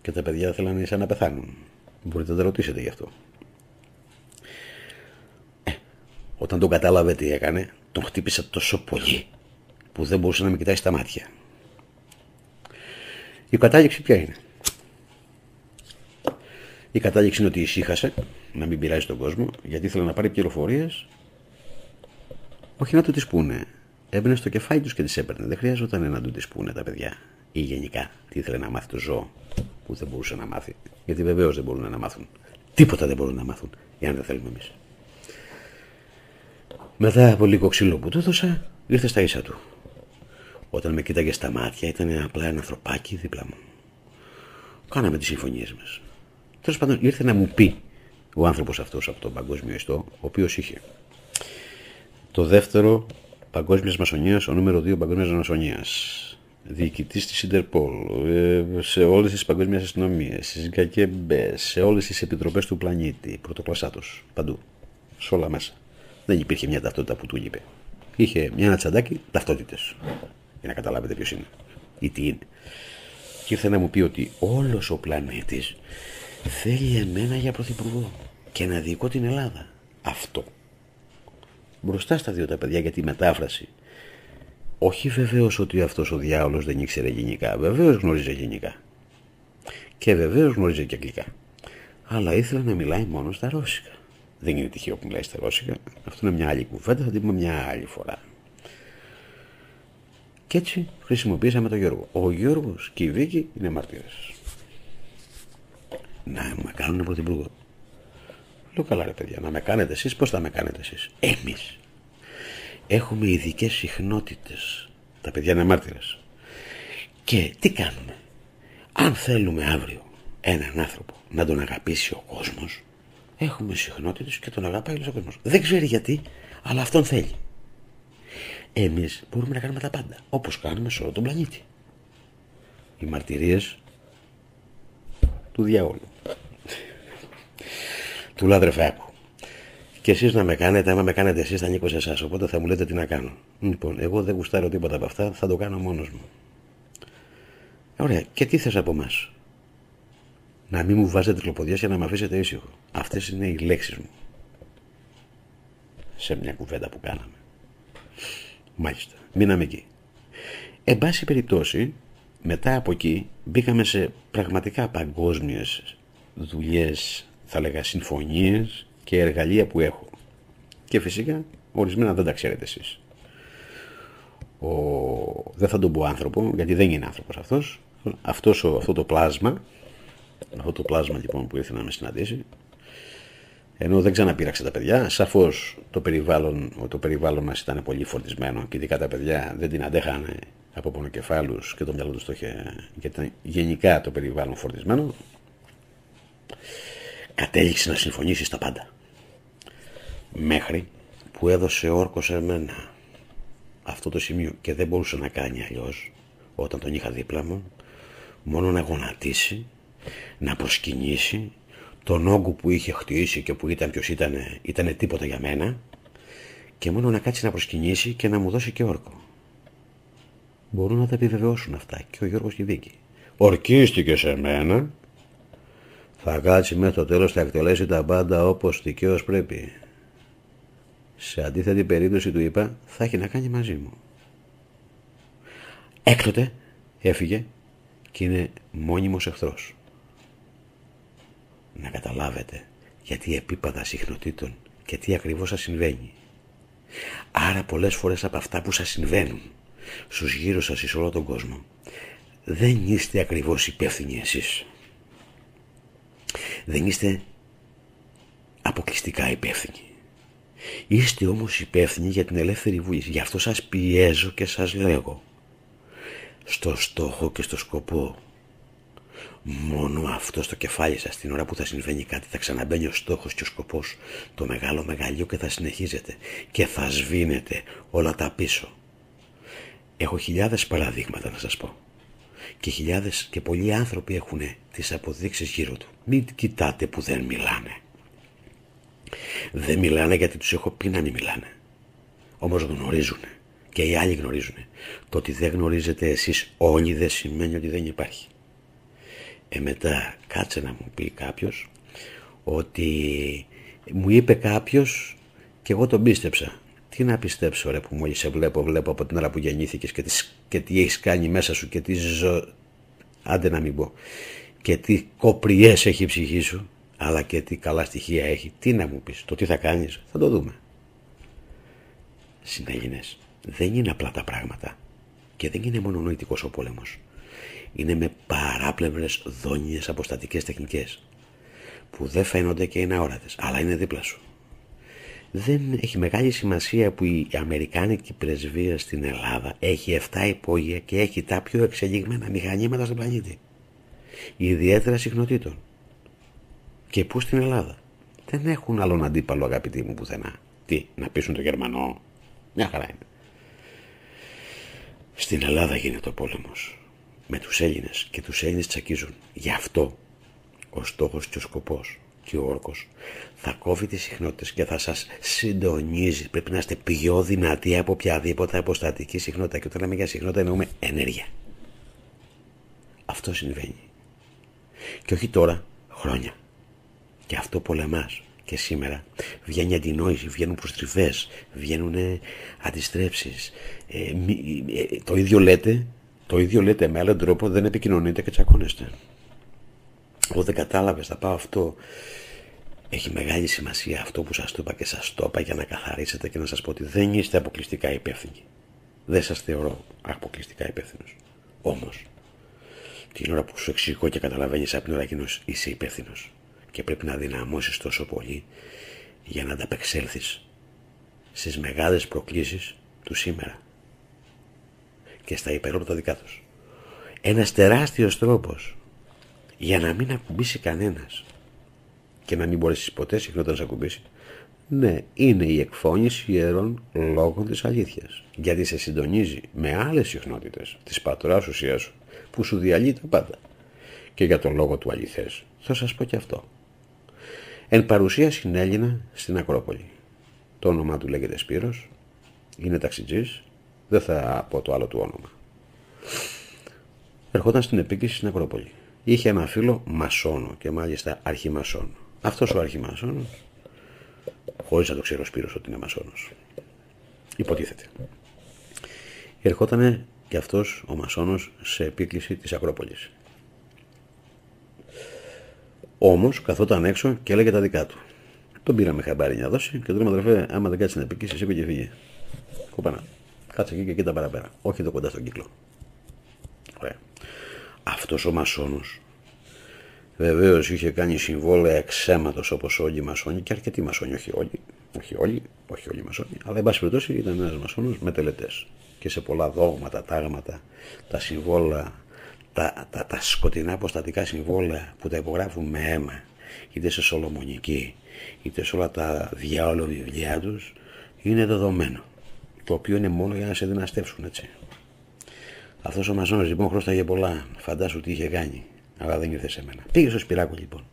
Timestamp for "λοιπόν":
143.60-144.00, 181.18-181.46, 506.48-506.68, 510.58-510.84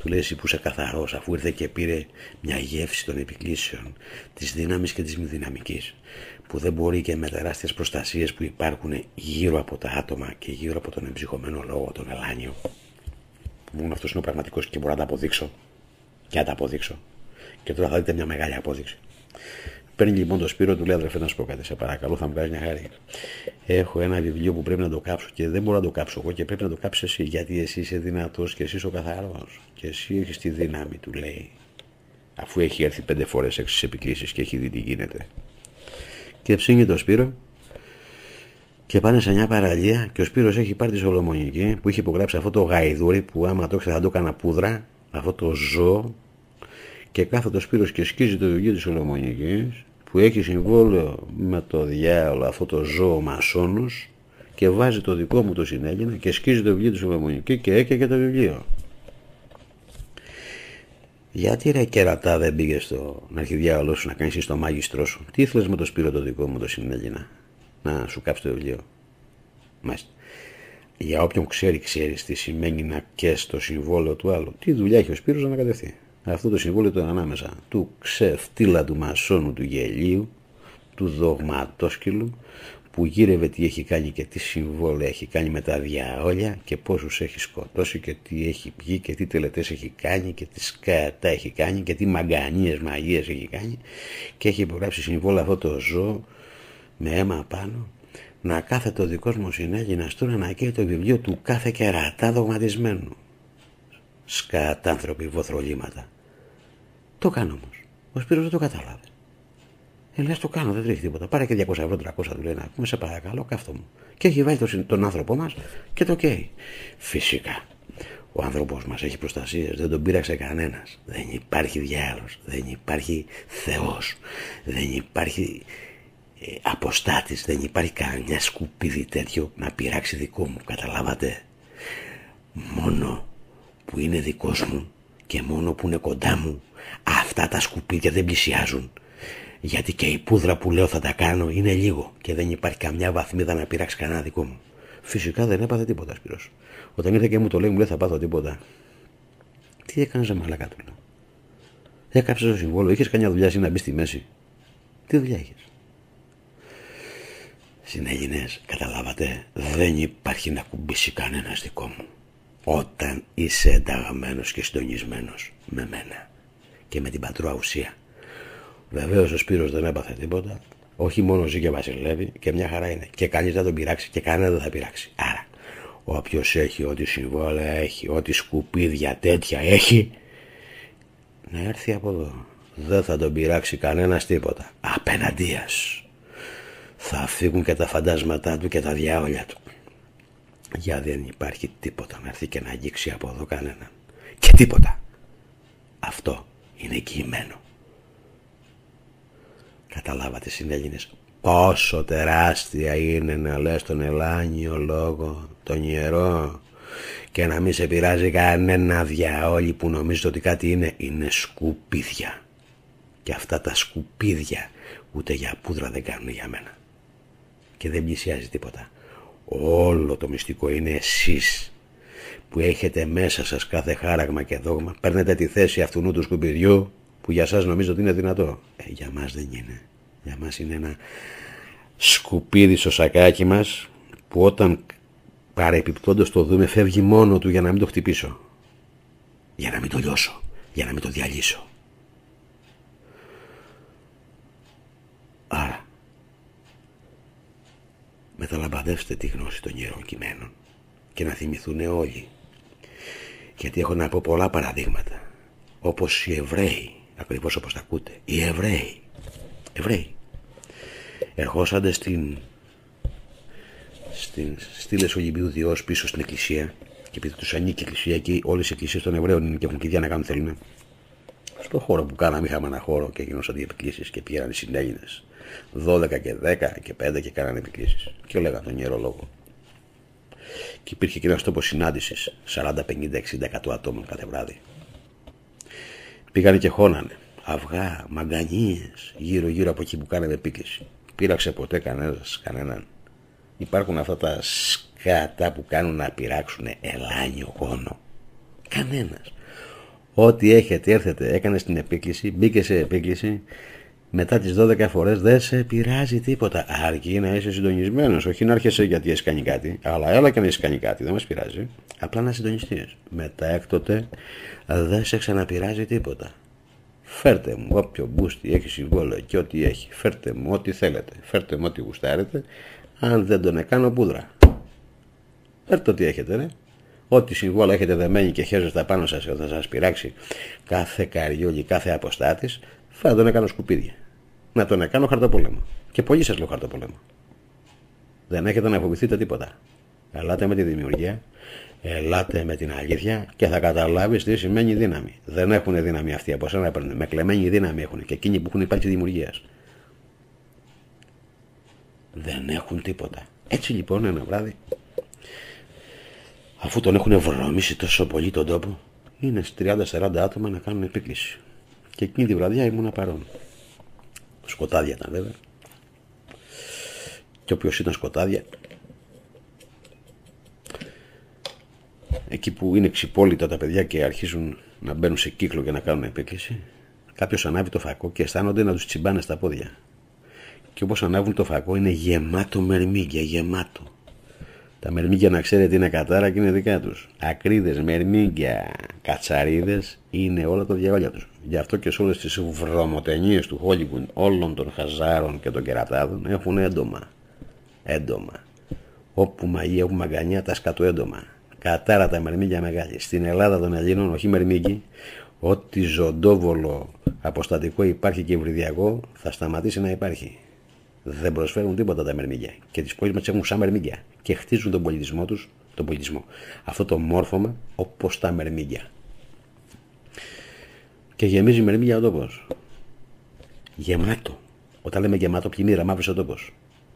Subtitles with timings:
[0.00, 2.06] του λέει εσύ που είσαι καθαρός αφού ήρθε και πήρε
[2.40, 3.92] μια γεύση των επικλήσεων
[4.34, 5.94] της δύναμης και της μη δυναμικής
[6.48, 10.78] που δεν μπορεί και με τεράστιες προστασίες που υπάρχουν γύρω από τα άτομα και γύρω
[10.78, 12.54] από τον εμψυχωμένο λόγο, τον Ελάνιο.
[13.72, 15.50] Μόνο αυτός είναι ο πραγματικός και μπορώ να τα αποδείξω.
[16.28, 16.98] Και να τα αποδείξω.
[17.64, 18.98] Και τώρα θα δείτε μια μεγάλη απόδειξη.
[19.96, 22.32] Παίρνει λοιπόν το Σπύρο, του λέει αδερφέ να σου πω κάτι, σε παρακαλώ, θα μου
[22.32, 22.88] κάνεις μια χάρη.
[23.66, 26.32] Έχω ένα βιβλίο που πρέπει να το κάψω και δεν μπορώ να το κάψω εγώ
[26.32, 29.60] και πρέπει να το κάψεις εσύ γιατί εσύ είσαι δυνατός και εσύ είσαι ο καθαρός.
[29.74, 31.50] Και εσύ έχεις τη δύναμη, του λέει.
[32.34, 35.26] Αφού έχει έρθει πέντε φορές έξι επικρίσεις και έχει δει τι γίνεται.
[36.42, 37.32] Και ψήνει το Σπύρο
[38.86, 42.36] και πάνε σε μια παραλία και ο Σπύρος έχει πάρει τη Σολομονική που είχε υπογράψει
[42.36, 46.14] αυτό το γαϊδούρι που άμα το ήξερα θα το έκανα πούδρα, αυτό το ζώο
[47.14, 51.84] και κάθεται ο Σπύρος και σκίζει το βιβλίο της Σολομονικής που έχει συμβόλαιο με το
[51.84, 54.10] διάολο αυτό το ζώο μασόνους
[54.54, 58.06] και βάζει το δικό μου το συνέλληνα και σκίζει το βιβλίο του Σολομονική και έκαιγε
[58.06, 58.66] το βιβλίο.
[61.32, 65.24] Γιατί ρε κερατά δεν πήγε στο να έρθει διάολο σου να κάνεις το μάγιστρό σου;
[65.32, 67.28] Τι ήθελε με το Σπύρο το δικό μου το συνέλληνα
[67.82, 68.78] να σου κάψει το βιβλίο;
[69.82, 70.08] Μάλιστα.
[70.98, 74.54] Για όποιον ξέρει, ξέρεις τι σημαίνει να καίει το συμβόλαιο του άλλου.
[74.58, 78.96] Τι δουλειά έχει ο Σπύρος να ανακατευθεί; Αυτό το συμβόλαιο το ανάμεσα του ξεφτύλα του
[78.96, 80.28] μασόνου του γελίου,
[80.94, 82.38] του δογματόσκυλου,
[82.90, 87.20] που γύρευε τι έχει κάνει και τι συμβόλαια έχει κάνει με τα διαόλια και πόσους
[87.20, 91.50] έχει σκοτώσει και τι έχει πει και τι τελετές έχει κάνει και τι σκατά έχει
[91.50, 93.78] κάνει και τι μαγκανίες μαγείες έχει κάνει
[94.38, 96.24] και έχει υπογράψει συμβόλαια αυτό το ζώο
[96.96, 97.88] με αίμα πάνω
[98.40, 103.16] να κάθεται ο δικός μου συνέγινας τώρα να καίει το βιβλίο του κάθε κερατά δογματισμένου.
[104.24, 106.08] Σκατά άνθρωποι βοθρολίματα.
[107.24, 107.80] Το κάνω όμως.
[108.12, 109.06] Ο Σπύρος δεν το κατάλαβε.
[110.14, 111.28] Ε, λες το κάνω, δεν τρέχει τίποτα.
[111.28, 113.86] Πάρε και 200 ευρώ, 300 του λέει να πούμε, σε παρακαλώ, κάφτο μου.
[114.18, 115.54] Και έχει βάλει τον, τον άνθρωπο μας
[115.94, 116.50] και το καίει.
[116.98, 117.64] Φυσικά.
[118.32, 120.98] Ο άνθρωπος μας έχει προστασίες, δεν τον πείραξε κανένας.
[121.06, 124.16] Δεν υπάρχει διάλογος, δεν υπάρχει Θεός,
[124.64, 125.62] δεν υπάρχει
[126.40, 131.42] ε, αποστάτης, δεν υπάρχει κανένα σκουπίδι τέτοιο να πειράξει δικό μου, καταλάβατε;
[132.52, 133.26] Μόνο
[133.84, 134.88] που είναι δικός μου
[135.26, 136.62] και μόνο που είναι κοντά μου,
[137.36, 138.90] αυτά τα σκουπίδια δεν πλησιάζουν.
[139.60, 143.12] Γιατί και η πούδρα που λέω θα τα κάνω είναι λίγο και δεν υπάρχει καμιά
[143.12, 144.60] βαθμίδα να πειράξει κανένα δικό μου.
[145.02, 146.50] Φυσικά δεν έπαθε τίποτα Σπύρος.
[146.94, 148.58] Όταν ήρθε και μου το λέει μου λέει θα πάθω τίποτα.
[149.86, 150.94] Τι έκανες ρε μαλακά του λέω.
[152.10, 154.24] Έκαψες το συμβόλο, είχες καμιά δουλειά εσύ να μπεις στη μέση.
[155.06, 155.68] Τι δουλειά είχες.
[157.84, 162.04] Συνέλληνες, καταλάβατε, δεν υπάρχει να κουμπίσει κανένας δικό μου.
[162.64, 166.32] Όταν είσαι ενταγμένος και συντονισμένος με μένα
[166.94, 167.94] και με την πατρόα ουσία.
[168.90, 170.60] Βεβαίως ο Σπύρος δεν έπαθε τίποτα.
[170.96, 173.08] Όχι μόνο ζει και βασιλεύει και μια χαρά είναι.
[173.14, 175.12] Και κανείς δεν τον πειράξει και κανένα δεν θα πειράξει.
[175.14, 175.46] Άρα,
[176.04, 180.10] όποιος έχει ό,τι συμβόλαια έχει, ό,τι σκουπίδια τέτοια έχει,
[181.50, 182.46] να έρθει από εδώ.
[182.74, 184.70] Δεν θα τον πειράξει κανένας τίποτα.
[184.80, 186.04] Απέναντίας
[186.96, 189.58] θα φύγουν και τα φαντάσματά του και τα διάολια του.
[190.78, 193.88] Για δεν υπάρχει τίποτα να έρθει και να αγγίξει από εδώ κανέναν.
[194.38, 195.00] Και τίποτα.
[195.98, 196.46] Αυτό
[196.84, 197.60] είναι κειμένο.
[199.88, 201.08] Καταλάβατε συνέλληνες
[201.40, 206.60] πόσο τεράστια είναι να λες τον ελάνιο λόγο, τον ιερό
[207.32, 212.42] και να μην σε πειράζει κανένα διαόλι που νομίζετε ότι κάτι είναι, είναι σκουπίδια.
[213.22, 214.70] Και αυτά τα σκουπίδια
[215.12, 216.76] ούτε για πούδρα δεν κάνουν για μένα
[217.76, 218.90] και δεν πλησιάζει τίποτα.
[219.44, 221.73] Όλο το μυστικό είναι εσείς
[222.54, 224.94] που έχετε μέσα σας κάθε χάραγμα και δόγμα.
[225.00, 228.60] Παίρνετε τη θέση αυτού του σκουπιδιού που για σας νομίζω ότι είναι δυνατό.
[228.76, 229.80] Ε, για μας δεν είναι.
[230.22, 230.96] Για μας είναι ένα
[231.96, 233.88] σκουπίδι στο σακάκι μας
[234.28, 234.84] που όταν
[235.54, 238.40] παρεπιπτόντως το δούμε φεύγει μόνο του για να μην το χτυπήσω.
[239.56, 240.40] Για να μην το λιώσω.
[240.74, 241.66] Για να μην το διαλύσω.
[245.48, 245.84] Άρα
[248.36, 250.50] μεταλαμπαδεύστε τη γνώση των ιερών κειμένων
[251.12, 252.26] και να θυμηθούν όλοι.
[253.56, 255.22] Γιατί έχω να πω πολλά παραδείγματα.
[255.80, 259.00] Όπως οι Εβραίοι, ακριβώς όπως τα ακούτε, οι Εβραίοι,
[259.72, 260.14] Εβραίοι,
[261.34, 262.36] ερχόσανται στην,
[264.12, 266.74] στην στήλες Ολυμπίου Διός πίσω στην εκκλησία
[267.10, 269.78] και επειδή τους ανήκει η εκκλησία και όλες οι εκκλησίες των Εβραίων είναι και έχουν
[269.78, 270.58] κλειδιά να κάνουν θέλουν.
[271.60, 275.24] Στο χώρο που κάναμε είχαμε ένα χώρο και γίνονταν διεπικλήσεις και πήγαν οι συνέλληνες
[275.86, 278.08] 12 και 10 και 5 και κάνανε επικλήσεις.
[278.26, 279.28] Και λέγανε τον ιερό λόγο.
[280.82, 284.60] Και υπήρχε και ένας τόπος συνάντησης 40, 50, 60, 100 ατόμων κάθε βράδυ.
[286.32, 287.16] Πήγανε και χώνανε.
[287.44, 290.86] Αυγά, μαγκανίες, γύρω-γύρω από εκεί που κάνανε επίκληση.
[291.14, 292.86] Πήραξε ποτέ κανένας, κανέναν.
[293.56, 297.98] Υπάρχουν αυτά τα σκάτα που κάνουν να πειράξουν ελάνιο γόνο.
[298.68, 299.32] Κανένας.
[300.14, 303.42] Ό,τι έχετε, έρθετε, έκανες την επίκληση, μπήκε σε επίκληση,
[304.16, 306.64] μετά τις 12 φορές δεν σε πειράζει τίποτα.
[306.68, 310.46] Αρκεί να είσαι συντονισμένος, όχι να έρχεσαι γιατί έχει κάνει κάτι, αλλά έλα και να
[310.46, 311.68] έχει κάνει κάτι, δεν μας πειράζει.
[311.98, 312.96] Απλά να συντονιστείς.
[313.10, 314.08] Μετά έκτοτε
[314.66, 316.32] δεν σε ξαναπειράζει τίποτα.
[317.02, 319.88] Φέρτε μου όποιο μπούστι έχει συμβόλαιο και ό,τι έχει.
[319.92, 321.12] Φέρτε μου ό,τι θέλετε.
[321.22, 322.44] Φέρτε μου ό,τι γουστάρετε.
[323.00, 324.30] Αν δεν τον έκανα πούδρα.
[325.68, 326.46] Φέρτε ό,τι έχετε, ρε.
[327.08, 330.12] Ό,τι συμβόλα έχετε δεμένοι και χέζεστε πάνω σας θα σας πειράξει
[330.68, 333.92] κάθε καριόλι, κάθε αποστάτης, θα τον έκανα σκουπίδια.
[334.54, 335.62] Να τον έκανα χαρτοπολέμο.
[335.92, 336.94] Και πολύ σας λέω χαρτοπολέμο.
[338.28, 339.58] Δεν έχετε να φοβηθείτε τίποτα.
[340.12, 341.22] Ελάτε με τη δημιουργία,
[341.82, 345.14] ελάτε με την αλήθεια και θα καταλάβεις τι σημαίνει δύναμη.
[345.24, 346.96] Δεν έχουν δύναμη αυτοί από σένα παίρνουν.
[346.96, 349.42] Με κλεμμένη δύναμη έχουν και εκείνοι που έχουν υπάρξει δημιουργίας.
[352.12, 353.22] Δεν έχουν τίποτα.
[353.48, 354.56] Έτσι λοιπόν ένα βράδυ,
[356.58, 358.78] αφού τον έχουν βρωμίσει τόσο πολύ τον τόπο,
[359.20, 361.38] είναι 30-40 άτομα να κάνουν επίκληση.
[361.94, 363.26] Και εκείνη τη βραδιά ήμουν παρόν.
[364.46, 365.32] Σκοτάδια ήταν βέβαια.
[367.44, 368.44] Και όποιος ήταν σκοτάδια,
[372.28, 376.04] εκεί που είναι ξυπόλυτα τα παιδιά και αρχίζουν να μπαίνουν σε κύκλο για να κάνουν
[376.04, 376.60] επίκληση,
[377.14, 379.70] κάποιος ανάβει το φακό και αισθάνονται να τους τσιμπάνε στα πόδια.
[380.74, 383.93] Και όπως ανάβουν το φακό είναι γεμάτο μερμήγκια, γεμάτο.
[384.84, 387.08] Τα μερμήγκια να ξέρετε είναι κατάρα και είναι δικά τους.
[387.18, 391.28] Ακρίδες, μερμήγκια, κατσαρίδες είναι όλα το διαβόλια τους.
[391.42, 396.26] Γι' αυτό και σε όλες τις βρωμοτενίες του Χόλιγουν όλων των χαζάρων και των κερατάδων
[396.26, 397.00] έχουν έντομα.
[397.84, 398.32] Έντομα.
[399.14, 401.22] Όπου μαγεία, όπου μαγκανιά, τα σκατού έντομα.
[401.58, 403.00] Κατάρα τα μερμήγκια μεγάλη.
[403.00, 404.82] Στην Ελλάδα των Ελλήνων, όχι μερμήγκι,
[405.40, 410.38] ό,τι ζωντόβολο αποστατικό υπάρχει και βρυδιακό θα σταματήσει να υπάρχει.
[411.06, 412.54] Δεν προσφέρουν τίποτα τα μερμήγκια.
[412.70, 413.98] Και τις πόλεις μας έχουν σαν μερμήγκια.
[414.22, 416.24] Και χτίζουν τον πολιτισμό τους, τον πολιτισμό.
[416.64, 418.90] Αυτό το μόρφωμα όπως τα μερμήγκια.
[421.16, 422.46] Και γεμίζει μερμήγκια ο τόπος.
[423.76, 424.38] Γεμάτο.
[424.82, 426.52] Όταν λέμε γεμάτο, πλημμύρα, μαύρο ο τόπος.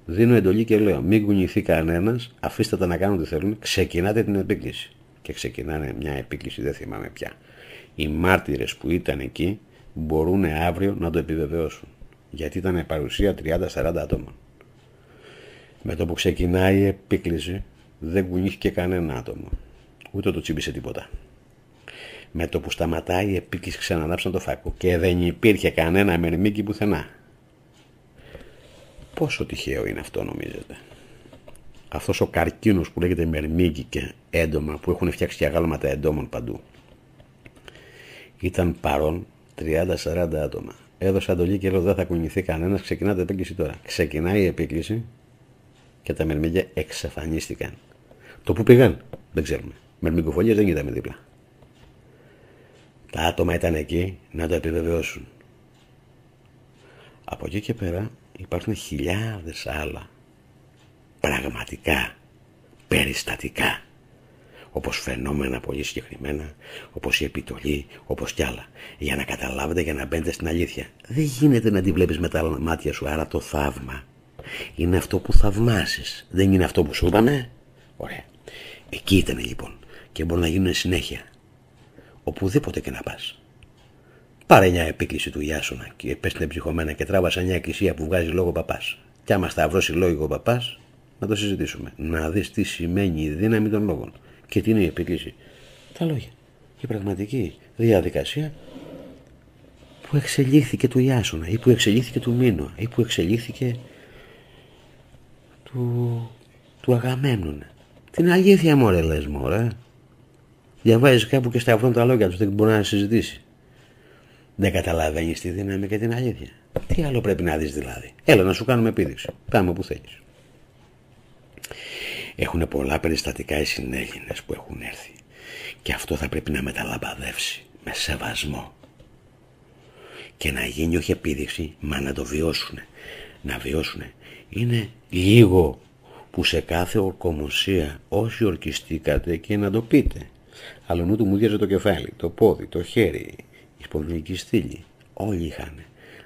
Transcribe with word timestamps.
Δίνω 0.06 0.34
εντολή 0.34 0.64
και 0.64 0.78
λέω: 0.78 1.00
Μην 1.00 1.24
κουνηθεί 1.24 1.62
κανένας, 1.62 2.34
αφήστε 2.40 2.76
τα 2.76 2.86
να 2.86 2.96
κάνουν 2.96 3.18
τι 3.18 3.24
θέλουν, 3.24 3.58
ξεκινάτε 3.58 4.22
την 4.22 4.34
επίκληση. 4.34 4.90
Και 5.22 5.32
ξεκινάνε 5.32 5.94
μια 5.98 6.12
επίκληση, 6.12 6.62
δεν 6.62 6.74
θυμάμαι 6.74 7.10
πια. 7.12 7.32
Οι 7.94 8.08
μάρτυρες 8.08 8.76
που 8.76 8.90
ήταν 8.90 9.20
εκεί 9.20 9.58
μπορούν 9.94 10.44
αύριο 10.44 10.96
να 10.98 11.10
το 11.10 11.18
επιβεβαιώσουν. 11.18 11.88
Γιατί 12.30 12.58
ήταν 12.58 12.86
παρουσία 12.86 13.34
30-40 13.44 13.94
ατόμων. 13.96 14.34
Με 15.82 15.94
το 15.94 16.06
που 16.06 16.12
ξεκινάει 16.12 16.78
η 16.78 16.86
επίκληση, 16.86 17.64
δεν 17.98 18.28
κουνήθηκε 18.28 18.70
κανένα 18.70 19.14
άτομο. 19.14 19.48
Ούτε 20.10 20.30
το 20.30 20.40
τσίμπησε 20.40 20.72
τίποτα. 20.72 21.08
Με 22.32 22.46
το 22.46 22.60
που 22.60 22.70
σταματάει 22.70 23.30
η 23.30 23.36
επίκληση, 23.36 23.78
ξανανάψαν 23.78 24.32
το 24.32 24.38
φάκο 24.38 24.74
και 24.78 24.98
δεν 24.98 25.22
υπήρχε 25.22 25.70
κανένα 25.70 26.18
μερμίκι 26.18 26.62
πουθενά. 26.62 27.08
Πόσο 29.14 29.46
τυχαίο 29.46 29.86
είναι 29.86 30.00
αυτό 30.00 30.24
νομίζετε; 30.24 30.76
Αυτός 31.88 32.20
ο 32.20 32.26
καρκίνος 32.26 32.90
που 32.90 33.00
λέγεται 33.00 33.26
μερμήγκη 33.26 33.82
και 33.82 34.12
έντομα 34.30 34.78
που 34.78 34.90
έχουν 34.90 35.12
φτιάξει 35.12 35.36
και 35.36 35.46
αγάλματα 35.46 35.88
εντόμων 35.88 36.28
παντού. 36.28 36.60
Ήταν 38.40 38.76
παρόν 38.80 39.26
30-40 39.60 40.34
άτομα. 40.34 40.74
Έδωσα 40.98 41.32
αντολή 41.32 41.58
και 41.58 41.70
λέω 41.70 41.80
δεν 41.80 41.94
θα 41.94 42.04
κουνηθεί 42.04 42.42
κανένας, 42.42 42.82
ξεκινάτε 42.82 43.22
επίκληση 43.22 43.54
τώρα. 43.54 43.74
Ξεκινάει 43.82 44.42
η 44.42 44.46
επίκληση 44.46 45.04
και 46.02 46.12
τα 46.12 46.24
μερμήγκια 46.24 46.66
εξαφανίστηκαν. 46.74 47.72
Το 48.44 48.52
που 48.52 48.62
πήγαν 48.62 49.02
δεν 49.32 49.42
ξέρουμε. 49.42 49.72
Μερμικοφωνίες 50.00 50.56
δεν 50.56 50.66
είδαμε 50.66 50.90
δίπλα. 50.90 51.18
Τα 53.10 53.20
άτομα 53.20 53.54
ήταν 53.54 53.74
εκεί 53.74 54.18
να 54.30 54.48
το 54.48 54.54
επιβεβαιώσουν. 54.54 55.26
Από 57.24 57.46
εκεί 57.46 57.60
και 57.60 57.74
πέρα 57.74 58.10
υπάρχουν 58.38 58.74
χιλιάδες 58.74 59.66
άλλα 59.66 60.08
πραγματικά 61.20 62.14
περιστατικά 62.88 63.82
όπως 64.70 64.98
φαινόμενα 64.98 65.60
πολύ 65.60 65.82
συγκεκριμένα, 65.82 66.52
όπως 66.92 67.20
η 67.20 67.24
επιτολή, 67.24 67.86
όπως 68.06 68.32
κι 68.32 68.42
άλλα. 68.42 68.66
Για 68.98 69.16
να 69.16 69.24
καταλάβετε, 69.24 69.80
για 69.80 69.94
να 69.94 70.06
μπαίνετε 70.06 70.32
στην 70.32 70.48
αλήθεια. 70.48 70.86
Δεν 71.08 71.24
γίνεται 71.24 71.70
να 71.70 71.82
τη 71.82 71.92
βλέπεις 71.92 72.18
με 72.18 72.28
τα 72.28 72.58
μάτια 72.60 72.92
σου, 72.92 73.08
άρα 73.08 73.26
το 73.26 73.40
θαύμα 73.40 74.02
είναι 74.74 74.96
αυτό 74.96 75.18
που 75.18 75.32
θαυμάσεις. 75.32 76.26
Δεν 76.30 76.52
είναι 76.52 76.64
αυτό 76.64 76.82
που 76.82 76.94
σου 76.94 77.06
είπαμε. 77.06 77.50
Ωραία. 77.96 78.24
Εκεί 78.90 79.16
ήταν 79.16 79.38
λοιπόν 79.38 79.78
και 80.12 80.24
μπορεί 80.24 80.40
να 80.40 80.48
γίνουν 80.48 80.74
συνέχεια. 80.74 81.20
Οπουδήποτε 82.22 82.80
και 82.80 82.90
να 82.90 83.02
πας. 83.02 83.38
Πάρε 84.46 84.68
μια 84.68 84.82
επίκληση 84.82 85.30
του 85.30 85.40
Ιάσονα 85.40 85.88
και 85.96 86.16
πες 86.16 86.32
την 86.32 86.42
εψυχωμένα 86.42 86.92
και 86.92 87.04
τράβασα 87.04 87.40
μια 87.40 87.54
εκκλησία 87.54 87.94
που 87.94 88.04
βγάζει 88.04 88.28
λόγο 88.28 88.52
παπάς. 88.52 88.98
Κι 89.24 89.32
άμα 89.32 89.48
σταυρώσει 89.48 89.92
λόγο 89.92 90.28
παπάς, 90.28 90.78
να 91.18 91.26
το 91.26 91.34
συζητήσουμε. 91.34 91.92
Να 91.96 92.30
δεις 92.30 92.50
τι 92.50 92.62
σημαίνει 92.62 93.22
η 93.22 93.28
δύναμη 93.28 93.68
των 93.68 93.84
λόγων 93.84 94.12
και 94.48 94.60
τι 94.60 94.70
είναι 94.70 94.80
η 94.80 94.86
επίκληση. 94.86 95.34
Τα 95.98 96.04
λόγια. 96.04 96.28
Η 96.80 96.86
πραγματική 96.86 97.54
διαδικασία 97.76 98.52
που 100.08 100.16
εξελίχθηκε 100.16 100.88
του 100.88 100.98
Ιάσονα 100.98 101.48
ή 101.48 101.58
που 101.58 101.70
εξελίχθηκε 101.70 102.20
του 102.20 102.32
Μήνο 102.32 102.70
ή 102.76 102.88
που 102.88 103.00
εξελίχθηκε 103.00 103.76
του, 105.64 106.30
του 106.80 106.94
Αγαμένονα. 106.94 107.66
Την 108.10 108.30
αλήθεια 108.30 108.76
μωρέ 108.76 109.02
λες 109.02 109.26
μωρέ. 109.26 109.68
Διαβάζεις 110.82 111.26
κάπου 111.26 111.50
και 111.50 111.58
σταυρώνουν 111.58 111.94
τα 111.94 112.04
λόγια 112.04 112.28
τους 112.28 112.38
δεν 112.38 112.48
μπορεί 112.48 112.70
να 112.70 112.82
συζητήσει. 112.82 113.42
Δεν 114.54 114.72
καταλαβαίνεις 114.72 115.40
τη 115.40 115.50
δύναμη 115.50 115.86
και 115.86 115.98
την 115.98 116.14
αλήθεια. 116.14 116.48
Τι 116.86 117.04
άλλο 117.04 117.20
πρέπει 117.20 117.42
να 117.42 117.56
δεις 117.56 117.72
δηλαδή; 117.72 118.14
Έλα 118.24 118.42
να 118.42 118.52
σου 118.52 118.64
κάνουμε 118.64 118.88
επίδειξη. 118.88 119.28
Πάμε 119.50 119.70
όπου 119.70 119.84
θέλεις. 119.84 120.20
Έχουν 122.40 122.68
πολλά 122.68 123.00
περιστατικά 123.00 123.60
οι 123.60 123.64
συνέλληνε 123.64 124.32
που 124.46 124.52
έχουν 124.52 124.80
έρθει. 124.80 125.12
Και 125.82 125.92
αυτό 125.92 126.16
θα 126.16 126.28
πρέπει 126.28 126.50
να 126.50 126.62
μεταλαμπαδεύσει 126.62 127.64
με 127.84 127.92
σεβασμό. 127.94 128.72
Και 130.36 130.52
να 130.52 130.64
γίνει 130.64 130.96
όχι 130.96 131.12
επίδειξη, 131.12 131.74
μα 131.80 132.00
να 132.00 132.12
το 132.12 132.24
βιώσουν. 132.24 132.78
Να 133.42 133.58
βιώσουν. 133.58 134.02
Είναι 134.48 134.88
λίγο 135.10 135.80
που 136.30 136.44
σε 136.44 136.60
κάθε 136.60 136.98
ορκομοσία 136.98 138.00
όσοι 138.08 138.44
ορκιστήκατε 138.44 139.36
και 139.36 139.56
να 139.56 139.70
το 139.70 139.82
πείτε. 139.82 140.28
Αλλονού 140.86 141.16
του 141.16 141.26
μου 141.26 141.58
το 141.58 141.66
κεφάλι, 141.66 142.12
το 142.16 142.28
πόδι, 142.28 142.66
το 142.66 142.82
χέρι, 142.82 143.34
η 143.78 143.84
σπονδυλική 143.84 144.36
στήλη. 144.36 144.84
Όλοι 145.12 145.44
είχαν. 145.44 145.72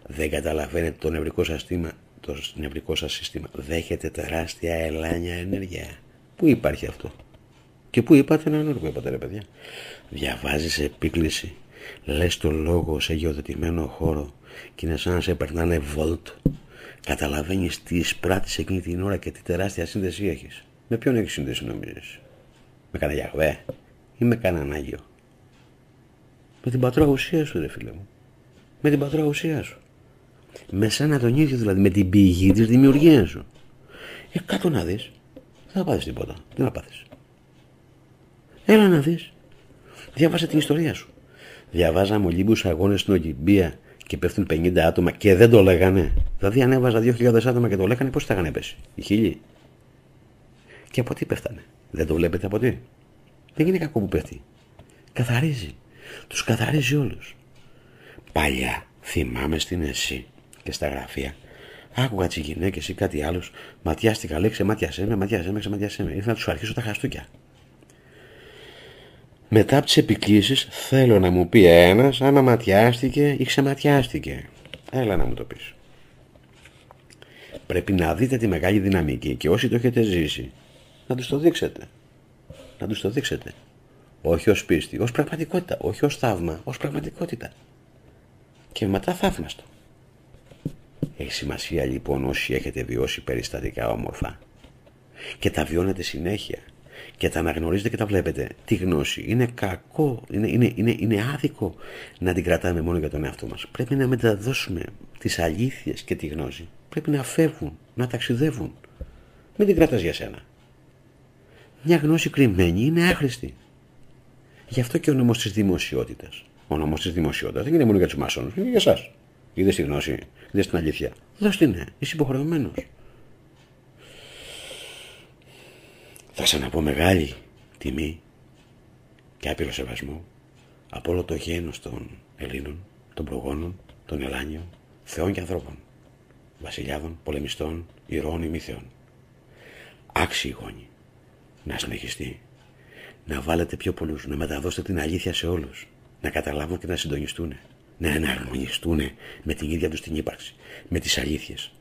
Δεν 0.06 0.30
καταλαβαίνετε 0.30 0.96
το 0.98 1.10
νευρικό 1.10 1.44
σας 1.44 1.58
σύστημα, 1.60 1.92
το 2.26 2.36
νευρικό 2.54 2.94
σας 2.94 3.12
σύστημα 3.12 3.48
δέχεται 3.52 4.10
τεράστια 4.10 4.74
ελάνια 4.74 5.34
ενέργεια. 5.34 5.86
Πού 6.36 6.46
υπάρχει 6.46 6.86
αυτό; 6.86 7.12
Και 7.90 8.02
πού 8.02 8.14
είπατε 8.14 8.50
να 8.50 8.56
είναι 8.56 8.74
είπατε 8.82 9.10
ρε 9.10 9.18
παιδιά; 9.18 9.42
Διαβάζεις 10.10 10.78
επίκληση, 10.78 11.54
λες 12.04 12.36
το 12.36 12.50
λόγο 12.50 13.00
σε 13.00 13.14
γεωδετημένο 13.14 13.86
χώρο 13.86 14.34
και 14.74 14.86
είναι 14.86 14.96
σαν 14.96 15.14
να 15.14 15.20
σε 15.20 15.34
περνάνε 15.34 15.78
βολτ. 15.78 16.28
Καταλαβαίνεις 17.06 17.82
τι 17.82 17.96
εισπράττεις 17.96 18.58
εκείνη 18.58 18.80
την 18.80 19.02
ώρα 19.02 19.16
και 19.16 19.30
τι 19.30 19.42
τεράστια 19.42 19.86
σύνδεση 19.86 20.26
έχεις. 20.26 20.64
Με 20.88 20.96
ποιον 20.96 21.16
έχεις 21.16 21.32
σύνδεση 21.32 21.64
νομίζεις; 21.64 22.18
Με 22.92 22.98
κανένα 22.98 23.20
Γιαχβέ 23.20 23.64
ή 24.18 24.24
με 24.24 24.36
κανέναν 24.36 24.72
Άγιο; 24.72 24.98
Με 26.64 26.70
την 26.70 26.80
πατρά 26.80 27.04
ουσία 27.04 27.44
σου, 27.44 27.58
ρε 27.58 27.68
φίλε 27.68 27.92
μου. 27.92 28.08
Με 28.80 28.90
την 28.90 28.98
πατρά 28.98 29.22
ουσία 29.22 29.62
σου. 29.62 29.81
Με 30.70 30.88
σένα 30.88 31.18
τον 31.18 31.36
ίδιο 31.36 31.56
δηλαδή, 31.56 31.80
με 31.80 31.88
την 31.88 32.10
πηγή 32.10 32.52
της 32.52 32.66
δημιουργίας 32.66 33.28
σου. 33.28 33.44
Ε, 34.32 34.38
κάτω 34.46 34.70
να 34.70 34.84
δεις. 34.84 35.10
Δεν 35.72 35.82
θα 35.82 35.84
πάθεις 35.84 36.04
τίποτα. 36.04 36.34
Τι 36.54 36.62
να 36.62 36.70
πάθεις. 36.70 37.02
Έλα 38.64 38.88
να 38.88 38.98
δεις. 38.98 39.32
Διάβασα 40.14 40.46
την 40.46 40.58
ιστορία 40.58 40.94
σου. 40.94 41.08
Διαβάζαμε 41.70 42.26
Ολύμπιου 42.26 42.56
αγώνες 42.62 43.00
στην 43.00 43.12
Ολυμπία 43.12 43.74
και 44.06 44.16
πέφτουν 44.16 44.46
50 44.50 44.78
άτομα 44.78 45.10
και 45.10 45.34
δεν 45.34 45.50
το 45.50 45.62
λέγανε. 45.62 46.12
Δηλαδή, 46.38 46.62
αν 46.62 46.72
έβαζα 46.72 47.00
2.000 47.00 47.46
άτομα 47.46 47.68
και 47.68 47.76
το 47.76 47.86
λέγανε, 47.86 48.10
πώς 48.10 48.24
θα 48.24 48.34
είχαν 48.34 48.52
πέσει. 48.52 48.76
Οι 48.94 49.02
χίλιοι. 49.02 49.40
Και 50.90 51.00
από 51.00 51.14
τι 51.14 51.24
πέφτανε. 51.24 51.62
Δεν 51.90 52.06
το 52.06 52.14
βλέπετε 52.14 52.46
από 52.46 52.58
τι. 52.58 52.76
Δεν 53.54 53.66
είναι 53.66 53.78
κακό 53.78 54.00
που 54.00 54.08
πέφτει. 54.08 54.40
Καθαρίζει. 55.12 55.74
Τους 56.26 56.44
καθαρίζει 56.44 56.96
όλους. 56.96 57.36
Παλιά 58.32 58.86
θυμάμαι 59.00 59.58
στην 59.58 59.82
ΕΣΥ 59.82 60.26
και 60.62 60.72
στα 60.72 60.88
γραφεία. 60.88 61.34
Άκουγα 61.94 62.26
τις 62.26 62.36
γυναίκες 62.36 62.88
ή 62.88 62.94
κάτι 62.94 63.22
άλλος. 63.22 63.50
Ματιάστηκα, 63.82 64.38
λέει 64.38 64.50
ξεμάτιασέ 64.50 65.06
με, 65.06 65.16
ματιάσέ 65.16 65.52
με, 65.52 65.58
ξεματιάσέ 65.58 66.02
με. 66.02 66.12
Ήρθα 66.12 66.28
να 66.28 66.34
τους 66.34 66.48
αρχίσω 66.48 66.74
τα 66.74 66.80
χαστούκια. 66.80 67.26
Μετά 69.48 69.76
από 69.76 69.86
τις 69.86 69.96
επικοίσει 69.96 70.54
θέλω 70.70 71.18
να 71.18 71.30
μου 71.30 71.48
πει 71.48 71.64
ένας 71.64 72.20
άμα 72.20 72.42
ματιάστηκε 72.42 73.36
ή 73.38 73.44
ξεματιάστηκε. 73.44 74.48
Έλα 74.92 75.16
να 75.16 75.24
μου 75.24 75.34
το 75.34 75.44
πεις. 75.44 75.74
Πρέπει 77.66 77.92
να 77.92 78.14
δείτε 78.14 78.36
τη 78.36 78.46
μεγάλη 78.46 78.78
δυναμική 78.78 79.34
και 79.34 79.48
όσοι 79.48 79.68
το 79.68 79.74
έχετε 79.74 80.02
ζήσει 80.02 80.50
να 81.06 81.16
τους 81.16 81.28
το 81.28 81.38
δείξετε. 81.38 81.88
Να 82.78 82.86
τους 82.86 83.00
το 83.00 83.10
δείξετε. 83.10 83.52
Όχι 84.22 84.50
ως 84.50 84.64
πίστη, 84.64 84.98
ως 84.98 85.12
πραγματικότητα. 85.12 85.76
Όχι 85.80 86.04
ως 86.04 86.16
θαύμα, 86.16 86.60
ως 86.64 86.76
πραγματικότητα. 86.76 87.52
Και 88.72 88.86
μετά 88.86 89.14
θαύμαστο. 89.14 89.62
Έχει 91.16 91.32
σημασία 91.32 91.84
λοιπόν 91.84 92.24
όσοι 92.24 92.54
έχετε 92.54 92.82
βιώσει 92.82 93.24
περιστατικά 93.24 93.88
όμορφα 93.88 94.38
και 95.38 95.50
τα 95.50 95.64
βιώνετε 95.64 96.02
συνέχεια 96.02 96.58
και 97.16 97.28
τα 97.28 97.38
αναγνωρίζετε 97.38 97.88
και 97.88 97.96
τα 97.96 98.06
βλέπετε. 98.06 98.48
Τι 98.64 98.74
γνώση. 98.74 99.24
Είναι 99.26 99.46
κακό, 99.54 100.22
είναι, 100.30 100.48
είναι, 100.48 100.72
είναι, 100.74 100.96
είναι 100.98 101.30
άδικο 101.34 101.74
να 102.18 102.32
την 102.32 102.44
κρατάμε 102.44 102.80
μόνο 102.80 102.98
για 102.98 103.10
τον 103.10 103.24
εαυτό 103.24 103.46
μας. 103.46 103.66
Πρέπει 103.72 103.94
να 103.94 104.06
μεταδώσουμε 104.06 104.82
τις 105.18 105.38
αλήθειες 105.38 106.02
και 106.02 106.14
τη 106.14 106.26
γνώση. 106.26 106.68
Πρέπει 106.88 107.10
να 107.10 107.22
φεύγουν, 107.22 107.78
να 107.94 108.06
ταξιδεύουν. 108.06 108.74
Μην 109.56 109.66
την 109.66 109.76
κρατάς 109.76 110.00
για 110.00 110.12
σένα. 110.12 110.38
Μια 111.82 111.96
γνώση 111.96 112.30
κρυμμένη 112.30 112.84
είναι 112.84 113.08
άχρηστη. 113.08 113.54
Γι' 114.68 114.80
αυτό 114.80 114.98
και 114.98 115.10
ο 115.10 115.14
νόμος 115.14 115.38
της 115.38 115.52
δημοσιότητας. 115.52 116.44
Ο 116.68 116.76
νόμος 116.76 117.00
της 117.00 117.12
δημοσιότητας 117.12 117.64
δεν 117.64 117.74
είναι 117.74 117.84
μόνο 117.84 117.98
για 117.98 118.06
τους 118.06 118.16
μάσονους, 118.16 118.56
είναι 118.56 118.68
για 118.68 118.76
εσάς. 118.76 119.10
Είδες 119.54 119.74
τη 119.74 119.82
γνώση, 119.82 120.18
είδες 120.52 120.66
την 120.66 120.78
αλήθεια. 120.78 121.12
Δώσ' 121.38 121.56
την, 121.56 121.70
ναι. 121.70 121.84
είσαι 121.98 122.14
υποχρεωμένος. 122.14 122.72
Θα 126.32 126.42
ξαναπώ 126.42 126.80
μεγάλη 126.80 127.34
τιμή 127.78 128.20
και 129.38 129.48
άπειρο 129.48 129.72
σεβασμό 129.72 130.24
από 130.90 131.12
όλο 131.12 131.24
το 131.24 131.34
γένος 131.34 131.80
των 131.80 132.10
Ελλήνων, 132.36 132.84
των 133.14 133.24
προγόνων, 133.24 133.80
των 134.06 134.22
Ελλάνιων, 134.22 134.68
θεών 135.04 135.32
και 135.32 135.40
ανθρώπων, 135.40 135.78
βασιλιάδων, 136.58 137.18
πολεμιστών, 137.22 137.86
ηρώων, 138.06 138.42
ημίθεων. 138.42 138.82
Άξιοι 140.12 140.56
γόνοι 140.60 140.88
να 141.64 141.78
συνεχιστεί, 141.78 142.40
να 143.24 143.40
βάλετε 143.40 143.76
πιο 143.76 143.92
πολλούς, 143.92 144.26
να 144.26 144.36
μεταδώσετε 144.36 144.92
την 144.92 145.00
αλήθεια 145.00 145.34
σε 145.34 145.46
όλους, 145.46 145.88
να 146.20 146.30
καταλάβουν 146.30 146.78
και 146.78 146.86
να 146.86 146.96
συντονιστούν, 146.96 147.56
να 147.98 148.08
εναρμονιστούν 148.08 149.00
με 149.42 149.54
την 149.54 149.70
ίδια 149.70 149.90
τους 149.90 150.00
την 150.00 150.16
ύπαρξη, 150.16 150.54
με 150.88 150.98
τις 150.98 151.18
αλήθειες. 151.18 151.72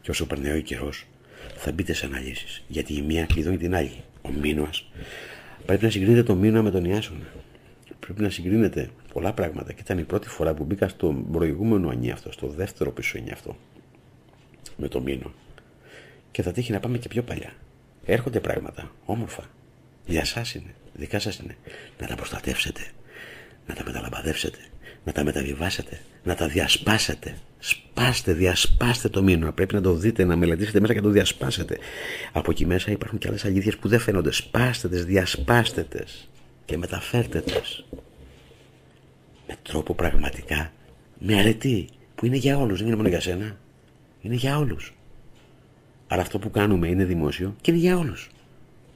Και 0.00 0.10
όσο 0.10 0.26
περνάει 0.26 0.58
ο 0.58 0.60
καιρός, 0.60 1.06
θα 1.56 1.72
μπείτε 1.72 1.92
σε 1.92 2.06
αναλύσεις. 2.06 2.64
Γιατί 2.68 2.94
η 2.94 3.02
μία 3.02 3.26
κλειδώνει 3.26 3.56
την 3.56 3.74
άλλη. 3.74 4.02
Ο 4.22 4.30
μήνωας 4.30 4.90
πρέπει 5.66 5.84
να 5.84 5.90
συγκρίνετε 5.90 6.22
το 6.22 6.34
μήνωα 6.34 6.62
με 6.62 6.70
τον 6.70 6.84
Ιάσονα. 6.84 7.26
Πρέπει 8.00 8.22
να 8.22 8.30
συγκρίνετε 8.30 8.90
πολλά 9.12 9.32
πράγματα. 9.32 9.72
Και 9.72 9.80
ήταν 9.80 9.98
η 9.98 10.02
πρώτη 10.02 10.28
φορά 10.28 10.54
που 10.54 10.64
μπήκα 10.64 10.88
στο 10.88 11.24
προηγούμενο 11.32 11.88
ανιαυτό, 11.88 12.32
στο 12.32 12.46
δεύτερο 12.46 12.92
πίσω 12.92 13.18
αυτό. 13.32 13.56
Με 14.76 14.88
το 14.88 15.00
μήνο. 15.00 15.32
Και 16.30 16.42
θα 16.42 16.52
τύχει 16.52 16.72
να 16.72 16.80
πάμε 16.80 16.98
και 16.98 17.08
πιο 17.08 17.22
παλιά. 17.22 17.52
Έρχονται 18.04 18.40
πράγματα 18.40 18.90
όμορφα. 19.04 19.50
Για 20.06 20.20
εσά 20.20 20.44
είναι. 20.54 20.74
Δικά 20.94 21.18
σας 21.18 21.38
είναι. 21.38 21.56
Να 22.00 22.06
τα 22.06 22.14
προστατεύσετε. 22.14 22.80
Να 23.66 23.74
τα 23.74 23.84
μεταλαμπαδεύσετε. 23.84 24.58
Να 25.08 25.14
τα 25.14 25.24
μεταβιβάσετε. 25.24 26.00
Να 26.22 26.34
τα 26.34 26.48
διασπάσετε. 26.48 27.38
Σπάστε, 27.58 28.32
διασπάστε 28.32 29.08
το 29.08 29.22
μήνυμα. 29.22 29.52
Πρέπει 29.52 29.74
να 29.74 29.80
το 29.80 29.94
δείτε, 29.94 30.24
να 30.24 30.36
μελετήσετε 30.36 30.80
μέσα 30.80 30.92
και 30.92 30.98
να 30.98 31.06
το 31.06 31.12
διασπάσετε. 31.12 31.78
Από 32.32 32.50
εκεί 32.50 32.66
μέσα 32.66 32.90
υπάρχουν 32.90 33.18
και 33.18 33.28
άλλες 33.28 33.44
αλήθειες 33.44 33.76
που 33.76 33.88
δεν 33.88 33.98
φαίνονται. 33.98 34.30
Σπάστε 34.30 34.88
τε, 34.88 35.02
διασπάστε 35.02 35.82
τε 35.82 36.04
και 36.64 36.76
μεταφέρτε 36.76 37.40
τε. 37.40 37.60
Με 39.46 39.54
τρόπο 39.62 39.94
πραγματικά, 39.94 40.72
με 41.18 41.38
αρετή, 41.38 41.88
που 42.14 42.26
είναι 42.26 42.36
για 42.36 42.58
όλους, 42.58 42.78
δεν 42.78 42.86
είναι 42.86 42.96
μόνο 42.96 43.08
για 43.08 43.20
σένα. 43.20 43.56
Είναι 44.20 44.34
για 44.34 44.58
όλους. 44.58 44.94
Άρα 46.08 46.22
αυτό 46.22 46.38
που 46.38 46.50
κάνουμε 46.50 46.88
είναι 46.88 47.04
δημόσιο 47.04 47.56
και 47.60 47.70
είναι 47.70 47.80
για 47.80 47.98
όλους. 47.98 48.28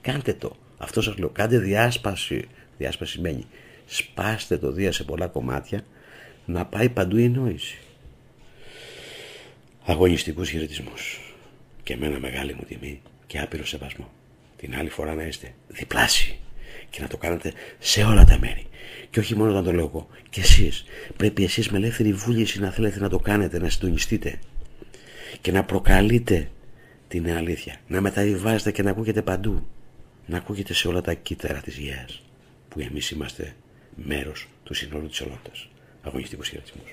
Κάντε 0.00 0.32
το. 0.32 0.56
Αυτό 0.78 1.00
σας 1.00 1.18
λέω. 1.18 1.28
Κάντε 1.28 1.58
διάσπαση. 1.58 2.44
Διάσπαση 2.78 3.12
σημαίνει 3.12 3.46
σπάστε 3.86 4.58
το 4.58 4.72
δία 4.72 4.92
σε 4.92 5.04
πολλά 5.04 5.26
κομμάτια 5.26 5.84
να 6.44 6.66
πάει 6.66 6.88
παντού 6.88 7.16
η 7.16 7.28
νόηση 7.28 7.78
αγωνιστικούς 9.84 10.50
χαιρετισμούς 10.50 11.20
και 11.82 11.96
με 11.96 12.06
ένα 12.06 12.18
μεγάλη 12.18 12.54
μου 12.54 12.64
τιμή 12.68 13.00
και 13.26 13.38
άπειρο 13.38 13.66
σεβασμό. 13.66 14.10
Την 14.56 14.76
άλλη 14.76 14.88
φορά 14.88 15.14
να 15.14 15.22
είστε 15.22 15.54
διπλάσιοι 15.68 16.38
και 16.90 17.00
να 17.00 17.08
το 17.08 17.16
κάνετε 17.16 17.52
σε 17.78 18.02
όλα 18.04 18.24
τα 18.24 18.38
μέρη. 18.38 18.66
Και 19.10 19.20
όχι 19.20 19.36
μόνο 19.36 19.50
όταν 19.50 19.64
το 19.64 19.72
λέω 19.72 19.84
εγώ. 19.84 20.08
Και 20.30 20.40
εσείς. 20.40 20.84
Πρέπει 21.16 21.44
εσείς 21.44 21.70
με 21.70 21.76
ελεύθερη 21.76 22.12
βούληση 22.12 22.60
να 22.60 22.70
θέλετε 22.70 23.00
να 23.00 23.08
το 23.08 23.18
κάνετε, 23.18 23.58
να 23.58 23.68
συντονιστείτε 23.68 24.38
και 25.40 25.52
να 25.52 25.64
προκαλείτε 25.64 26.50
την 27.08 27.30
αλήθεια. 27.30 27.80
Να 27.86 28.00
μεταβιβάζετε 28.00 28.72
και 28.72 28.82
να 28.82 28.90
ακούγεται 28.90 29.22
παντού. 29.22 29.66
Να 30.26 30.36
ακούγεται 30.36 30.74
σε 30.74 30.88
όλα 30.88 31.00
τα 31.00 31.14
κύτταρα 31.14 31.60
της 31.60 31.76
γέας 31.76 32.22
που 32.68 32.80
εμείς 32.80 33.10
είμαστε 33.10 33.54
μέρος 33.94 34.48
του 34.64 34.74
συνόλου 34.74 35.08
της 35.08 35.20
ολότητας 35.20 35.68
αγωνιστικούς 36.02 36.48
χαιρετισμούς. 36.48 36.90